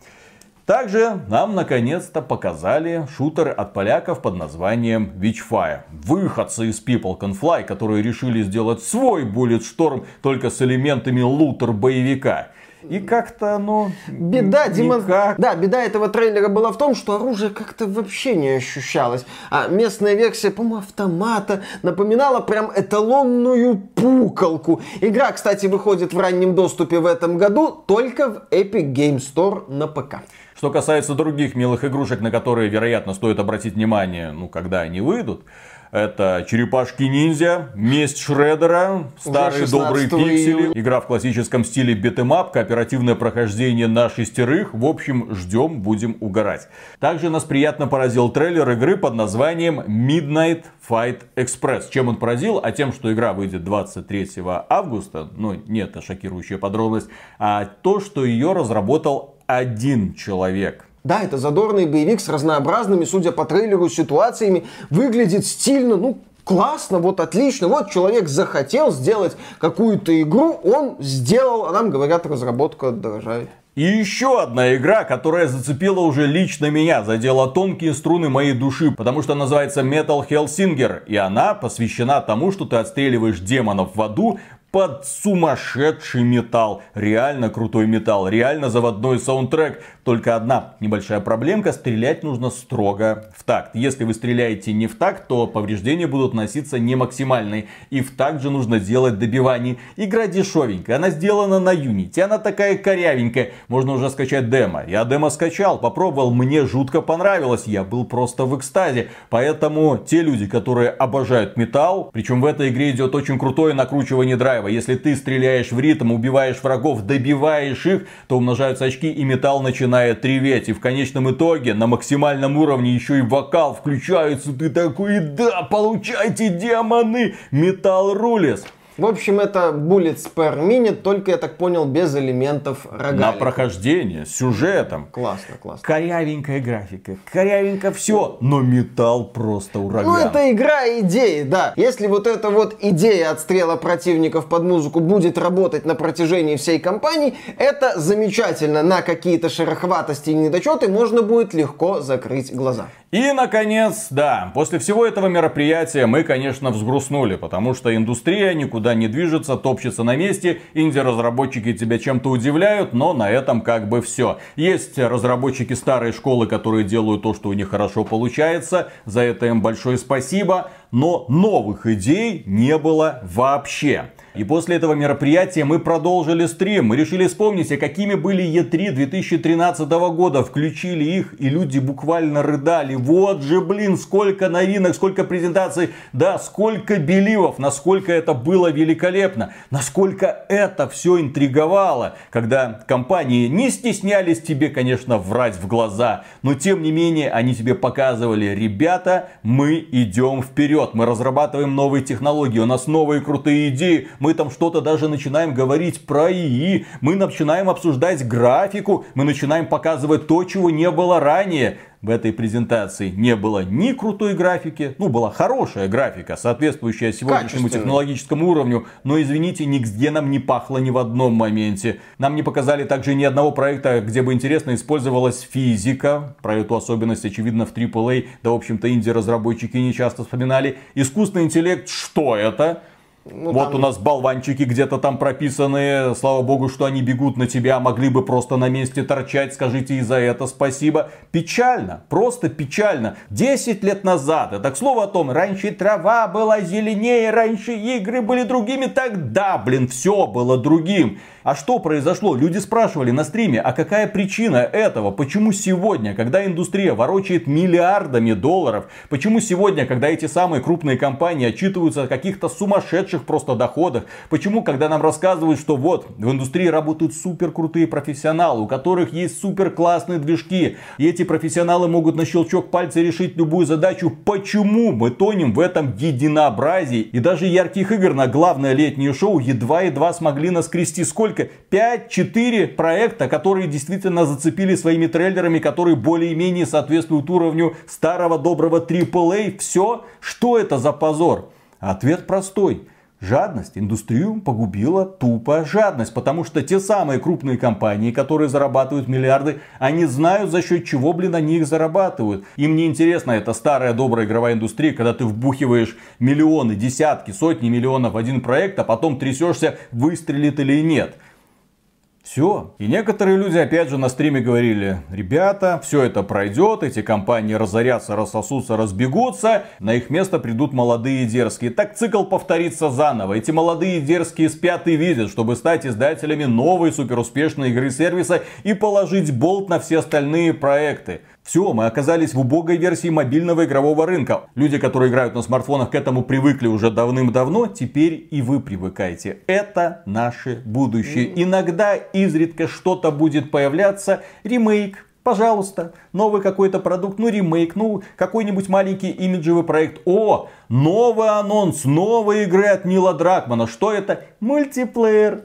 Также 0.65 1.21
нам 1.27 1.57
наконец-то 1.57 2.23
показали 2.23 3.09
шутер 3.17 3.53
от 3.57 3.75
поляков 3.75 4.23
под 4.23 4.37
названием 4.37 5.11
Witchfire. 5.17 5.81
Выходцы 5.91 6.69
из 6.69 6.81
People 6.81 7.19
Can 7.19 7.37
Fly, 7.39 7.65
которые 7.65 8.01
решили 8.01 8.43
сделать 8.43 8.81
свой 8.81 9.25
Bulletstorm 9.25 10.07
только 10.23 10.49
с 10.49 10.63
элементами 10.63 11.21
лутер-боевика. 11.21 12.53
И 12.89 12.99
как-то 13.01 13.55
оно... 13.55 13.91
Беда, 14.09 14.69
Дима... 14.69 15.01
Да, 15.01 15.55
беда 15.55 15.83
этого 15.83 16.09
трейлера 16.09 16.49
была 16.49 16.73
в 16.73 16.79
том, 16.79 16.95
что 16.95 17.15
оружие 17.15 17.51
как-то 17.51 17.87
вообще 17.87 18.35
не 18.35 18.51
ощущалось. 18.51 19.25
А 19.51 19.69
местная 19.69 20.15
версия, 20.15 20.51
по-моему, 20.51 20.79
автомата 20.79 21.63
напоминала 21.83 22.41
прям 22.41 22.71
эталонную 22.75 23.77
пукалку. 23.77 24.81
Игра, 25.01 25.33
кстати, 25.33 25.67
выходит 25.67 26.13
в 26.13 26.19
раннем 26.19 26.55
доступе 26.55 26.99
в 26.99 27.07
этом 27.07 27.39
году 27.39 27.71
только 27.87 28.29
в 28.29 28.43
Epic 28.51 28.93
Game 28.93 29.17
Store 29.17 29.71
на 29.71 29.87
ПК. 29.87 30.17
Что 30.57 30.71
касается 30.71 31.15
других 31.15 31.57
милых 31.57 31.85
игрушек, 31.85 32.21
на 32.21 32.31
которые, 32.31 32.69
вероятно, 32.69 33.15
стоит 33.15 33.39
обратить 33.39 33.75
внимание, 33.75 34.33
ну, 34.33 34.49
когда 34.49 34.81
они 34.83 35.01
выйдут, 35.01 35.45
это 35.93 36.47
Черепашки-ниндзя, 36.49 37.69
Месть 37.75 38.19
Шредера, 38.19 39.11
Старые 39.21 39.67
добрые 39.67 40.09
пиксели, 40.09 40.73
игра 40.75 41.01
в 41.01 41.07
классическом 41.07 41.65
стиле 41.65 41.95
битэмап, 41.95 42.51
кооперативное 42.51 43.15
прохождение 43.15 43.87
на 43.87 44.09
шестерых. 44.09 44.73
В 44.73 44.87
общем, 44.87 45.35
ждем, 45.35 45.83
будем 45.83 46.17
угорать. 46.21 46.69
Также 46.99 47.29
нас 47.29 47.45
приятно 47.45 47.87
поразил 47.87 48.31
трейлер 48.31 48.69
игры 48.71 48.97
под 48.97 49.15
названием 49.15 49.81
Midnight 49.81 50.65
Fight 50.89 51.25
Express. 51.37 51.91
Чем 51.91 52.09
он 52.09 52.17
поразил? 52.17 52.59
А 52.63 52.73
тем, 52.73 52.93
что 52.95 53.13
игра 53.13 53.35
выйдет 53.35 53.63
23 53.63 54.31
августа, 54.71 55.29
ну, 55.37 55.63
нет, 55.67 55.91
это 55.91 56.01
шокирующая 56.01 56.57
подробность, 56.57 57.09
а 57.39 57.67
то, 57.67 58.01
что 58.01 58.25
ее 58.25 58.55
разработал 58.55 59.37
один 59.47 60.15
человек. 60.15 60.87
Да, 61.05 61.21
это 61.23 61.37
задорный 61.37 61.87
боевик 61.87 62.21
с 62.21 62.29
разнообразными, 62.29 63.05
судя 63.05 63.33
по 63.33 63.45
трейлеру, 63.45 63.89
ситуациями. 63.89 64.65
Выглядит 64.89 65.45
стильно, 65.45 65.97
ну, 65.97 66.19
классно, 66.45 66.99
вот 66.99 67.19
отлично. 67.19 67.67
Вот 67.67 67.91
человек 67.91 68.29
захотел 68.29 68.93
сделать 68.93 69.37
какую-то 69.59 70.21
игру, 70.23 70.61
он 70.63 70.97
сделал, 71.01 71.67
а 71.67 71.73
нам 71.73 71.91
говорят, 71.91 72.25
разработка 72.27 72.93
дорожает. 72.93 73.49
И 73.75 73.83
еще 73.83 74.41
одна 74.41 74.77
игра, 74.77 75.03
которая 75.03 75.49
зацепила 75.49 76.01
уже 76.01 76.27
лично 76.27 76.71
меня, 76.71 77.03
задела 77.03 77.49
тонкие 77.49 77.95
струны 77.95 78.29
моей 78.29 78.53
души, 78.53 78.91
потому 78.91 79.23
что 79.23 79.35
называется 79.35 79.81
Metal 79.81 80.23
Hellsinger, 80.29 81.05
и 81.07 81.17
она 81.17 81.55
посвящена 81.55 82.21
тому, 82.21 82.53
что 82.53 82.67
ты 82.67 82.77
отстреливаешь 82.77 83.41
демонов 83.41 83.97
в 83.97 84.03
аду, 84.03 84.39
под 84.73 85.07
сумасшедший 85.07 86.25
металл. 86.25 86.83
Реально 86.95 87.51
крутой 87.51 87.87
металл, 87.87 88.27
реально 88.27 88.71
заводной 88.71 89.21
саундтрек. 89.21 89.85
Только 90.05 90.35
одна 90.35 90.75
небольшая 90.81 91.21
проблемка, 91.21 91.73
стрелять 91.73 92.25
нужно 92.25 92.51
строго 92.51 93.27
в 93.37 93.45
такт. 93.45 93.77
Если 93.77 94.03
вы 94.03 94.15
стреляете 94.15 94.73
не 94.73 94.89
в 94.89 94.97
такт, 94.97 95.29
то 95.29 95.47
повреждения 95.47 96.09
будут 96.09 96.35
носиться 96.35 96.81
не 96.81 96.97
максимальные. 96.97 97.69
И 97.91 98.01
в 98.01 98.17
такт 98.17 98.43
же 98.43 98.51
нужно 98.51 98.81
делать 98.81 99.21
добивание. 99.21 99.77
Игра 99.97 100.27
дешевенькая, 100.27 100.97
она 100.97 101.11
сделана 101.11 101.61
на 101.61 101.73
Unity, 101.73 102.21
она 102.21 102.39
такая 102.39 102.77
корявенькая. 102.79 103.53
Можно 103.69 103.93
уже 103.93 104.11
скачать 104.11 104.51
демо. 104.51 104.83
Я 104.89 105.05
демо 105.05 105.31
скачал, 105.31 105.79
попробовал, 105.79 106.35
мне 106.35 106.67
жутко 106.67 107.01
понравилось. 107.01 107.69
Я 107.69 107.85
был 107.85 108.05
просто 108.05 108.45
в 108.45 108.59
экстазе. 108.59 109.09
Поэтому 109.31 109.97
те 109.99 110.23
люди, 110.23 110.49
которые 110.49 110.91
обожают 110.91 111.57
металл, 111.57 112.11
причем 112.13 112.41
в 112.41 112.47
этой 112.47 112.71
игре 112.71 112.91
идет 112.91 113.15
очень 113.15 113.39
крутое 113.39 113.73
накручивание 113.73 114.37
драйва. 114.37 114.67
Если 114.67 114.97
ты 114.97 115.15
стреляешь 115.15 115.71
в 115.71 115.79
ритм, 115.79 116.11
убиваешь 116.11 116.61
врагов, 116.61 117.03
добиваешь 117.03 117.87
их, 117.87 118.09
то 118.27 118.39
умножаются 118.39 118.87
очки 118.87 119.09
и 119.09 119.23
металл 119.23 119.63
начинает 119.63 119.92
реветь. 120.25 120.69
И 120.69 120.73
в 120.73 120.81
конечном 120.81 121.31
итоге 121.31 121.75
на 121.75 121.87
максимальном 121.87 122.57
уровне 122.57 122.95
еще 122.95 123.19
и 123.19 123.23
вокал 123.23 123.75
включается. 123.75 124.53
Ты 124.53 124.71
такой, 124.71 125.21
да, 125.21 125.63
получайте 125.63 126.49
демоны, 126.49 127.35
металл 127.51 128.15
рулис. 128.15 128.65
В 128.99 129.07
общем, 129.07 129.41
это 129.41 129.71
Bullets 129.71 130.29
per 130.35 130.59
Minute, 130.61 130.97
только, 130.97 131.31
я 131.31 131.37
так 131.39 131.57
понял, 131.57 131.87
без 131.87 132.15
элементов 132.15 132.87
рогалика. 132.91 133.27
На 133.27 133.33
прохождение, 133.33 134.27
сюжетом. 134.27 135.07
Классно, 135.11 135.57
классно. 135.61 135.83
Корявенькая 135.83 136.61
графика, 136.61 137.17
корявенько 137.33 137.91
все, 137.93 138.37
но 138.41 138.61
металл 138.61 139.25
просто 139.29 139.79
ураган. 139.79 140.13
Ну, 140.13 140.19
это 140.19 140.53
игра 140.53 140.87
идеи, 141.01 141.43
да. 141.43 141.73
Если 141.77 142.07
вот 142.07 142.27
эта 142.27 142.51
вот 142.51 142.77
идея 142.81 143.31
отстрела 143.31 143.77
противников 143.77 144.47
под 144.47 144.65
музыку 144.65 145.01
будет 145.01 145.39
работать 145.39 145.87
на 145.87 145.95
протяжении 145.95 146.57
всей 146.57 146.79
кампании, 146.79 147.35
это 147.57 147.99
замечательно. 147.99 148.83
На 148.83 149.01
какие-то 149.01 149.49
шероховатости 149.49 150.31
и 150.31 150.35
недочеты 150.35 150.89
можно 150.89 151.23
будет 151.23 151.55
легко 151.55 152.01
закрыть 152.01 152.55
глаза. 152.55 152.89
И, 153.13 153.31
наконец, 153.33 154.07
да, 154.09 154.51
после 154.55 154.79
всего 154.79 155.05
этого 155.05 155.27
мероприятия 155.27 156.07
мы, 156.07 156.23
конечно, 156.23 156.71
взгрустнули, 156.71 157.37
потому 157.37 157.75
что 157.75 157.95
индустрия 157.95 158.55
никуда 158.55 158.95
не 158.95 159.07
движется, 159.07 159.57
топчется 159.57 160.03
на 160.03 160.17
месте, 160.17 160.63
инди-разработчики 160.73 161.75
тебя 161.75 161.99
чем-то 161.99 162.31
удивляют, 162.31 162.95
но 162.95 163.13
на 163.13 163.29
этом 163.29 163.61
как 163.61 163.91
бы 163.91 164.01
все. 164.01 164.39
Есть 164.57 164.99
разработчики 164.99 165.75
старой 165.75 166.13
школы, 166.13 166.47
которые 166.47 166.85
делают 166.85 167.21
то, 167.21 167.35
что 167.35 167.51
у 167.51 167.53
них 167.53 167.69
хорошо 167.69 168.05
получается, 168.05 168.91
за 169.05 169.21
это 169.21 169.45
им 169.45 169.61
большое 169.61 169.99
спасибо, 169.99 170.71
но 170.91 171.27
новых 171.29 171.85
идей 171.85 172.45
не 172.47 172.79
было 172.79 173.21
вообще. 173.25 174.11
И 174.35 174.45
после 174.45 174.77
этого 174.77 174.95
мероприятия 174.95 175.65
мы 175.65 175.79
продолжили 175.79 176.47
стрим. 176.47 176.87
Мы 176.87 176.97
решили 176.97 177.27
вспомнить, 177.27 177.71
а 177.71 177.77
какими 177.77 178.15
были 178.15 178.43
E3 178.45 178.93
2013 178.93 179.89
года. 179.91 180.43
Включили 180.43 181.05
их, 181.05 181.35
и 181.39 181.51
люди 181.51 181.79
буквально 181.79 182.43
рыдали. 182.43 182.95
Вот 182.95 183.43
же, 183.43 183.61
блин, 183.61 183.99
сколько 183.99 184.49
новинок, 184.49 184.95
сколько 184.95 185.25
презентаций. 185.25 185.91
Да, 186.15 186.39
сколько 186.39 186.97
беливов, 186.97 187.59
насколько 187.59 188.11
это 188.11 188.33
было 188.33 188.71
великолепно. 188.71 189.53
Насколько 189.71 190.47
это 190.49 190.89
все 190.89 191.21
интриговало. 191.21 192.17
Когда 192.31 192.81
компании 192.89 193.49
не 193.49 193.69
стеснялись 193.69 194.41
тебе, 194.41 194.71
конечно, 194.71 195.19
врать 195.19 195.57
в 195.57 195.67
глаза. 195.67 196.25
Но 196.41 196.55
тем 196.55 196.83
не 196.83 196.91
менее, 196.91 197.31
они 197.31 197.55
тебе 197.55 197.75
показывали, 197.75 198.47
ребята, 198.47 199.29
мы 199.43 199.87
идем 199.93 200.43
вперед. 200.43 200.91
Мы 200.95 201.05
разрабатываем 201.05 201.75
новые 201.75 202.03
технологии, 202.03 202.61
у 202.61 202.67
нас 202.67 202.87
новые 202.87 203.21
крутые 203.21 203.69
идеи 203.69 204.09
мы 204.23 204.35
там 204.35 204.53
что-то 204.53 204.81
даже 204.81 205.09
начинаем 205.09 205.53
говорить 205.53 206.07
про 206.07 206.31
ИИ, 206.31 206.87
мы 207.01 207.17
начинаем 207.17 207.69
обсуждать 207.69 208.25
графику, 208.25 209.05
мы 209.15 209.25
начинаем 209.25 209.67
показывать 209.67 210.29
то, 210.29 210.45
чего 210.45 210.71
не 210.71 210.89
было 210.93 211.19
ранее. 211.19 211.79
В 212.03 212.11
этой 212.11 212.33
презентации 212.33 213.11
не 213.11 213.37
было 213.37 213.65
ни 213.65 213.93
крутой 213.93 214.35
графики, 214.35 214.95
ну 214.99 215.09
была 215.09 215.31
хорошая 215.31 215.87
графика, 215.87 216.37
соответствующая 216.37 217.13
сегодняшнему 217.13 217.69
технологическому 217.69 218.49
уровню, 218.49 218.87
но 219.05 219.21
извините, 219.23 219.67
нигде 219.67 220.11
нам 220.11 220.31
не 220.31 220.41
пахло 220.41 220.79
ни 220.79 220.91
в 220.91 220.99
одном 220.99 221.35
моменте. 221.35 222.01
Нам 222.19 222.35
не 222.35 222.43
показали 222.43 222.83
также 222.83 223.15
ни 223.15 223.23
одного 223.23 223.53
проекта, 223.53 224.01
где 224.01 224.23
бы 224.23 224.33
интересно 224.33 224.75
использовалась 224.75 225.41
физика, 225.41 226.37
про 226.43 226.57
эту 226.57 226.75
особенность 226.75 227.25
очевидно 227.25 227.67
в 227.67 227.73
AAA, 227.73 228.27
да 228.43 228.51
в 228.51 228.55
общем-то 228.55 228.93
инди-разработчики 228.93 229.77
не 229.77 229.93
часто 229.93 230.25
вспоминали. 230.25 230.79
Искусственный 230.97 231.45
интеллект, 231.45 231.89
что 231.89 232.37
это? 232.37 232.83
Ну, 233.25 233.53
вот 233.53 233.71
там... 233.71 233.75
у 233.77 233.79
нас 233.79 233.99
болванчики 233.99 234.65
где-то 234.65 234.99
там 234.99 235.17
прописаны. 235.17 236.15
Слава 236.17 236.43
богу, 236.43 236.69
что 236.69 236.87
они 236.87 237.03
бегут 237.03 237.37
на 237.37 237.47
тебя. 237.47 237.79
Могли 237.79 238.09
бы 238.09 238.25
просто 238.25 238.57
на 238.57 238.69
месте 238.69 239.03
торчать. 239.05 239.55
Скажите 239.55 239.95
и 239.95 240.01
за 240.01 240.17
это 240.17 240.47
спасибо. 240.47 241.11
Печально. 241.31 242.03
Просто 242.09 242.49
печально. 242.49 243.17
Десять 243.31 243.85
лет 243.85 244.03
назад. 244.03 244.53
Это 244.53 244.71
к 244.71 244.77
слову 244.77 245.01
о 245.01 245.07
том, 245.07 245.31
раньше 245.31 245.71
трава 245.71 246.27
была 246.27 246.61
зеленее, 246.61 247.31
раньше 247.31 247.75
игры 247.75 248.23
были 248.23 248.43
другими. 248.43 248.87
Тогда, 248.87 249.57
блин, 249.57 249.87
все 249.87 250.27
было 250.27 250.59
другим. 250.59 251.19
А 251.45 251.57
что 251.57 251.81
произошло? 251.81 252.37
Люди 252.37 252.59
спрашивали 252.59 253.11
на 253.11 253.25
стриме, 253.25 253.61
а 253.61 253.73
какая 253.73 254.07
причина 254.07 254.59
этого? 254.59 255.11
Почему 255.11 255.51
сегодня, 255.53 256.15
когда 256.15 256.47
индустрия 256.47 256.95
ворочает 256.95 257.49
миллиардами 257.49 258.33
долларов, 258.33 258.87
почему 259.09 259.41
сегодня, 259.41 259.85
когда 259.85 260.09
эти 260.09 260.27
самые 260.27 260.63
крупные 260.63 260.97
компании 260.97 261.49
отчитываются 261.49 262.05
о 262.05 262.07
каких-то 262.07 262.49
сумасшедших 262.49 263.12
просто 263.21 263.55
доходах, 263.55 264.05
почему, 264.31 264.63
когда 264.63 264.89
нам 264.89 265.03
рассказывают, 265.03 265.61
что 265.61 265.77
вот, 265.77 266.07
в 266.17 266.31
индустрии 266.31 266.67
работают 266.67 267.15
супер 267.15 267.51
крутые 267.53 267.87
профессионалы, 267.87 268.63
у 268.63 268.67
которых 268.67 269.13
есть 269.13 269.41
супер 269.41 269.71
классные 269.71 270.19
движки, 270.19 270.77
и 270.99 271.07
эти 271.07 271.25
профессионалы 271.25 271.89
могут 271.89 272.17
на 272.17 272.25
щелчок 272.25 272.71
пальца 272.71 273.01
решить 273.01 273.37
любую 273.37 273.67
задачу, 273.67 274.11
почему 274.25 274.93
мы 274.93 275.11
тонем 275.11 275.53
в 275.53 275.61
этом 275.61 275.95
единообразии? 275.97 277.01
И 277.01 277.21
даже 277.21 277.47
ярких 277.47 277.93
игр 277.93 278.15
на 278.15 278.27
главное 278.27 278.73
летнее 278.73 279.13
шоу 279.13 279.39
едва-едва 279.39 280.13
смогли 280.13 280.51
наскрести 280.51 281.05
сколько? 281.05 281.49
5-4 281.71 282.69
проекта, 282.69 283.29
которые 283.29 283.69
действительно 283.69 284.27
зацепили 284.27 284.75
своими 284.75 285.07
трейлерами, 285.07 285.59
которые 285.59 285.97
более-менее 285.97 286.67
соответствуют 286.67 287.29
уровню 287.31 287.75
старого 287.87 288.39
доброго 288.39 288.81
AAA. 288.81 289.59
Все. 289.59 290.05
Что 290.21 290.59
это 290.59 290.79
за 290.79 290.93
позор? 290.93 291.51
Ответ 291.81 292.27
простой. 292.27 292.87
Жадность. 293.23 293.79
Индустрию 293.79 294.41
погубила 294.41 295.07
тупо 295.07 295.65
жадность. 295.65 296.13
Потому 296.13 296.43
что 296.43 296.61
те 296.61 296.81
самые 296.81 297.21
крупные 297.21 297.57
компании, 297.57 298.11
которые 298.11 298.49
зарабатывают 298.49 299.07
миллиарды, 299.07 299.61
они 299.79 300.07
знают 300.07 300.51
за 300.51 300.61
счет 300.61 300.85
чего, 300.85 301.13
блин, 301.13 301.37
они 301.37 301.59
их 301.59 301.67
зарабатывают. 301.69 302.45
Им 302.57 302.75
не 302.75 302.85
интересно 302.85 303.31
эта 303.31 303.53
старая 303.53 303.93
добрая 303.93 304.27
игровая 304.27 304.55
индустрия, 304.55 304.93
когда 304.93 305.15
ты 305.15 305.25
вбухиваешь 305.25 305.97
миллионы, 306.19 306.75
десятки, 306.75 307.31
сотни 307.31 307.69
миллионов 307.69 308.15
в 308.15 308.17
один 308.17 308.41
проект, 308.41 308.81
а 308.81 308.85
потом 308.85 309.21
трясешься, 309.21 309.79
выстрелит 309.93 310.59
или 310.59 310.83
нет. 310.83 311.17
Все. 312.23 312.75
И 312.79 312.87
некоторые 312.87 313.37
люди, 313.37 313.59
опять 313.59 313.89
же, 313.89 313.99
на 313.99 314.09
стриме 314.09 314.41
говорили, 314.41 314.99
ребята, 315.11 315.81
все 315.83 316.03
это 316.03 316.23
пройдет, 316.23 316.85
эти 316.85 317.03
компании 317.03 317.55
разорятся, 317.55 318.15
рассосутся, 318.15 318.77
разбегутся, 318.77 319.65
на 319.81 319.95
их 319.95 320.09
место 320.09 320.39
придут 320.39 320.73
молодые 320.73 321.25
и 321.25 321.27
дерзкие. 321.27 321.73
Так 321.73 321.97
цикл 321.97 322.23
повторится 322.23 322.91
заново. 322.91 323.35
Эти 323.35 323.51
молодые 323.51 323.99
и 323.99 324.01
дерзкие 324.01 324.51
спят 324.51 324.87
и 324.87 324.97
видят, 324.97 325.31
чтобы 325.31 325.57
стать 325.57 325.85
издателями 325.85 326.45
новой 326.45 326.93
суперуспешной 326.93 327.71
игры 327.71 327.91
сервиса 327.91 328.45
и 328.63 328.73
положить 328.73 329.37
болт 329.37 329.69
на 329.69 329.81
все 329.81 329.99
остальные 329.99 330.55
проекты. 330.55 331.23
Все, 331.43 331.73
мы 331.73 331.87
оказались 331.87 332.35
в 332.35 332.41
убогой 332.41 332.77
версии 332.77 333.09
мобильного 333.09 333.65
игрового 333.65 334.07
рынка. 334.07 334.45
Люди, 334.55 334.79
которые 334.79 335.11
играют 335.11 335.35
на 335.35 335.43
смартфонах, 335.43 335.91
к 335.91 335.95
этому 335.95 336.23
привыкли 336.23 336.69
уже 336.69 336.91
давным-давно. 336.91 337.67
Теперь 337.67 338.29
и 338.31 338.43
вы 338.43 338.61
привыкаете. 338.61 339.39
Это 339.49 340.03
наше 340.07 340.63
будущее. 340.65 341.33
Иногда 341.43 341.95
изредка 341.97 342.69
что-то 342.69 343.11
будет 343.11 343.51
появляться. 343.51 344.23
Ремейк, 344.45 345.05
Пожалуйста, 345.23 345.93
новый 346.13 346.43
какой-то 346.43 346.81
продукт, 346.81 347.21
ну 347.21 347.29
ремейк, 347.29 347.77
ну 347.77 348.03
какой-нибудь 348.17 348.69
маленький 348.69 349.11
имиджевый 349.11 349.63
проект. 349.63 350.01
О, 350.05 350.49
новый 350.69 351.29
анонс 351.29 351.85
новой 351.85 352.43
игры 352.43 352.67
от 352.67 352.85
Нила 352.85 353.15
Дракмана. 353.15 353.69
Что 353.69 353.93
это? 353.93 354.25
Мультиплеер. 354.41 355.45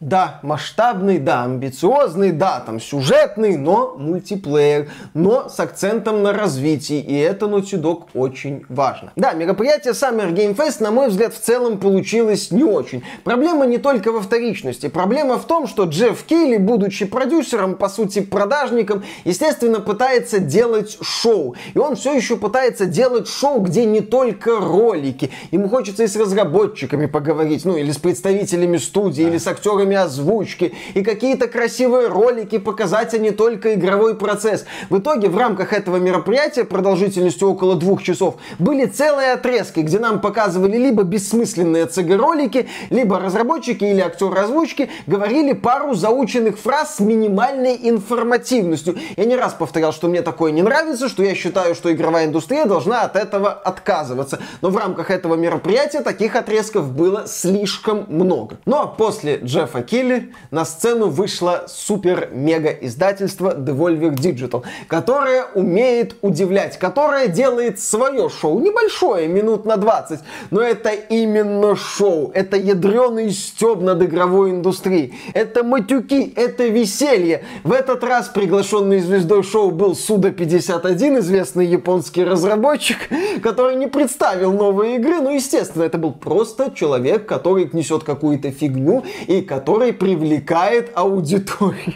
Да, 0.00 0.40
масштабный, 0.42 1.18
да, 1.18 1.44
амбициозный, 1.44 2.32
да, 2.32 2.60
там 2.60 2.80
сюжетный, 2.80 3.56
но 3.56 3.94
мультиплеер, 3.96 4.90
но 5.14 5.48
с 5.48 5.58
акцентом 5.60 6.22
на 6.22 6.32
развитии, 6.32 7.00
и 7.00 7.16
это 7.16 7.46
Naughty 7.46 7.80
Dog 7.80 8.08
очень 8.12 8.64
важно. 8.68 9.12
Да, 9.16 9.32
мероприятие 9.32 9.92
Summer 9.92 10.32
Game 10.32 10.56
Fest, 10.56 10.82
на 10.82 10.90
мой 10.90 11.08
взгляд, 11.08 11.32
в 11.32 11.38
целом 11.38 11.78
получилось 11.78 12.50
не 12.50 12.64
очень. 12.64 13.04
Проблема 13.22 13.66
не 13.66 13.78
только 13.78 14.10
во 14.10 14.20
вторичности, 14.20 14.88
проблема 14.88 15.38
в 15.38 15.46
том, 15.46 15.68
что 15.68 15.84
Джефф 15.84 16.24
Кейли, 16.24 16.56
будучи 16.56 17.04
продюсером, 17.04 17.76
по 17.76 17.88
сути 17.88 18.20
продажником, 18.20 19.04
естественно, 19.24 19.80
пытается 19.80 20.40
делать 20.40 20.98
шоу. 21.00 21.54
И 21.72 21.78
он 21.78 21.94
все 21.94 22.14
еще 22.14 22.36
пытается 22.36 22.86
делать 22.86 23.28
шоу, 23.28 23.60
где 23.60 23.84
не 23.84 24.00
только 24.00 24.58
ролики. 24.58 25.30
Ему 25.52 25.68
хочется 25.68 26.02
и 26.02 26.08
с 26.08 26.16
разработчиками 26.16 27.06
поговорить, 27.06 27.64
ну 27.64 27.76
или 27.76 27.92
с 27.92 27.98
представителями 27.98 28.76
студии, 28.76 29.22
или 29.22 29.38
с 29.38 29.46
актерами 29.46 29.83
актерами 29.84 29.96
озвучки 29.96 30.74
и 30.94 31.02
какие-то 31.02 31.46
красивые 31.46 32.08
ролики 32.08 32.58
показать, 32.58 33.14
а 33.14 33.18
не 33.18 33.30
только 33.30 33.74
игровой 33.74 34.16
процесс. 34.16 34.64
В 34.90 34.98
итоге 34.98 35.28
в 35.28 35.36
рамках 35.36 35.72
этого 35.72 35.96
мероприятия 35.96 36.64
продолжительностью 36.64 37.50
около 37.50 37.76
двух 37.76 38.02
часов 38.02 38.36
были 38.58 38.86
целые 38.86 39.32
отрезки, 39.32 39.80
где 39.80 39.98
нам 39.98 40.20
показывали 40.20 40.76
либо 40.76 41.02
бессмысленные 41.02 41.86
CG-ролики, 41.86 42.68
либо 42.90 43.18
разработчики 43.18 43.84
или 43.84 44.00
актеры 44.00 44.40
озвучки 44.40 44.90
говорили 45.06 45.52
пару 45.52 45.94
заученных 45.94 46.58
фраз 46.58 46.96
с 46.96 47.00
минимальной 47.00 47.78
информативностью. 47.82 48.96
Я 49.16 49.24
не 49.24 49.36
раз 49.36 49.54
повторял, 49.54 49.92
что 49.92 50.08
мне 50.08 50.22
такое 50.22 50.52
не 50.52 50.62
нравится, 50.62 51.08
что 51.08 51.22
я 51.22 51.34
считаю, 51.34 51.74
что 51.74 51.92
игровая 51.92 52.26
индустрия 52.26 52.64
должна 52.64 53.02
от 53.02 53.16
этого 53.16 53.52
отказываться. 53.52 54.38
Но 54.62 54.70
в 54.70 54.76
рамках 54.76 55.10
этого 55.10 55.34
мероприятия 55.34 56.00
таких 56.00 56.36
отрезков 56.36 56.90
было 56.92 57.26
слишком 57.26 58.06
много. 58.08 58.56
Но 58.64 58.94
после 58.96 59.40
Джеффа 59.74 59.78
нафакили, 59.84 60.32
на 60.50 60.64
сцену 60.64 61.08
вышло 61.08 61.64
супер-мега 61.68 62.70
издательство 62.70 63.54
Devolver 63.56 64.14
Digital, 64.14 64.62
которое 64.88 65.44
умеет 65.54 66.16
удивлять, 66.22 66.78
которое 66.78 67.28
делает 67.28 67.80
свое 67.80 68.28
шоу, 68.28 68.60
небольшое, 68.60 69.28
минут 69.28 69.64
на 69.64 69.76
20, 69.76 70.20
но 70.50 70.60
это 70.60 70.90
именно 70.90 71.76
шоу, 71.76 72.30
это 72.34 72.56
ядреный 72.56 73.30
стеб 73.30 73.80
над 73.80 74.02
игровой 74.02 74.50
индустрией, 74.50 75.14
это 75.34 75.64
матюки, 75.64 76.32
это 76.36 76.66
веселье. 76.66 77.44
В 77.64 77.72
этот 77.72 78.04
раз 78.04 78.28
приглашенный 78.28 79.00
звездой 79.00 79.42
шоу 79.42 79.70
был 79.70 79.94
Суда-51, 79.94 81.18
известный 81.20 81.66
японский 81.66 82.24
разработчик, 82.24 82.98
который 83.42 83.76
не 83.76 83.86
представил 83.86 84.52
новые 84.52 84.96
игры, 84.96 85.20
ну, 85.20 85.30
естественно, 85.30 85.84
это 85.84 85.98
был 85.98 86.12
просто 86.12 86.72
человек, 86.74 87.26
который 87.26 87.68
несет 87.72 88.04
какую-то 88.04 88.50
фигню 88.50 89.04
и 89.26 89.40
который 89.40 89.63
привлекает 89.64 90.92
аудиторию. 90.94 91.94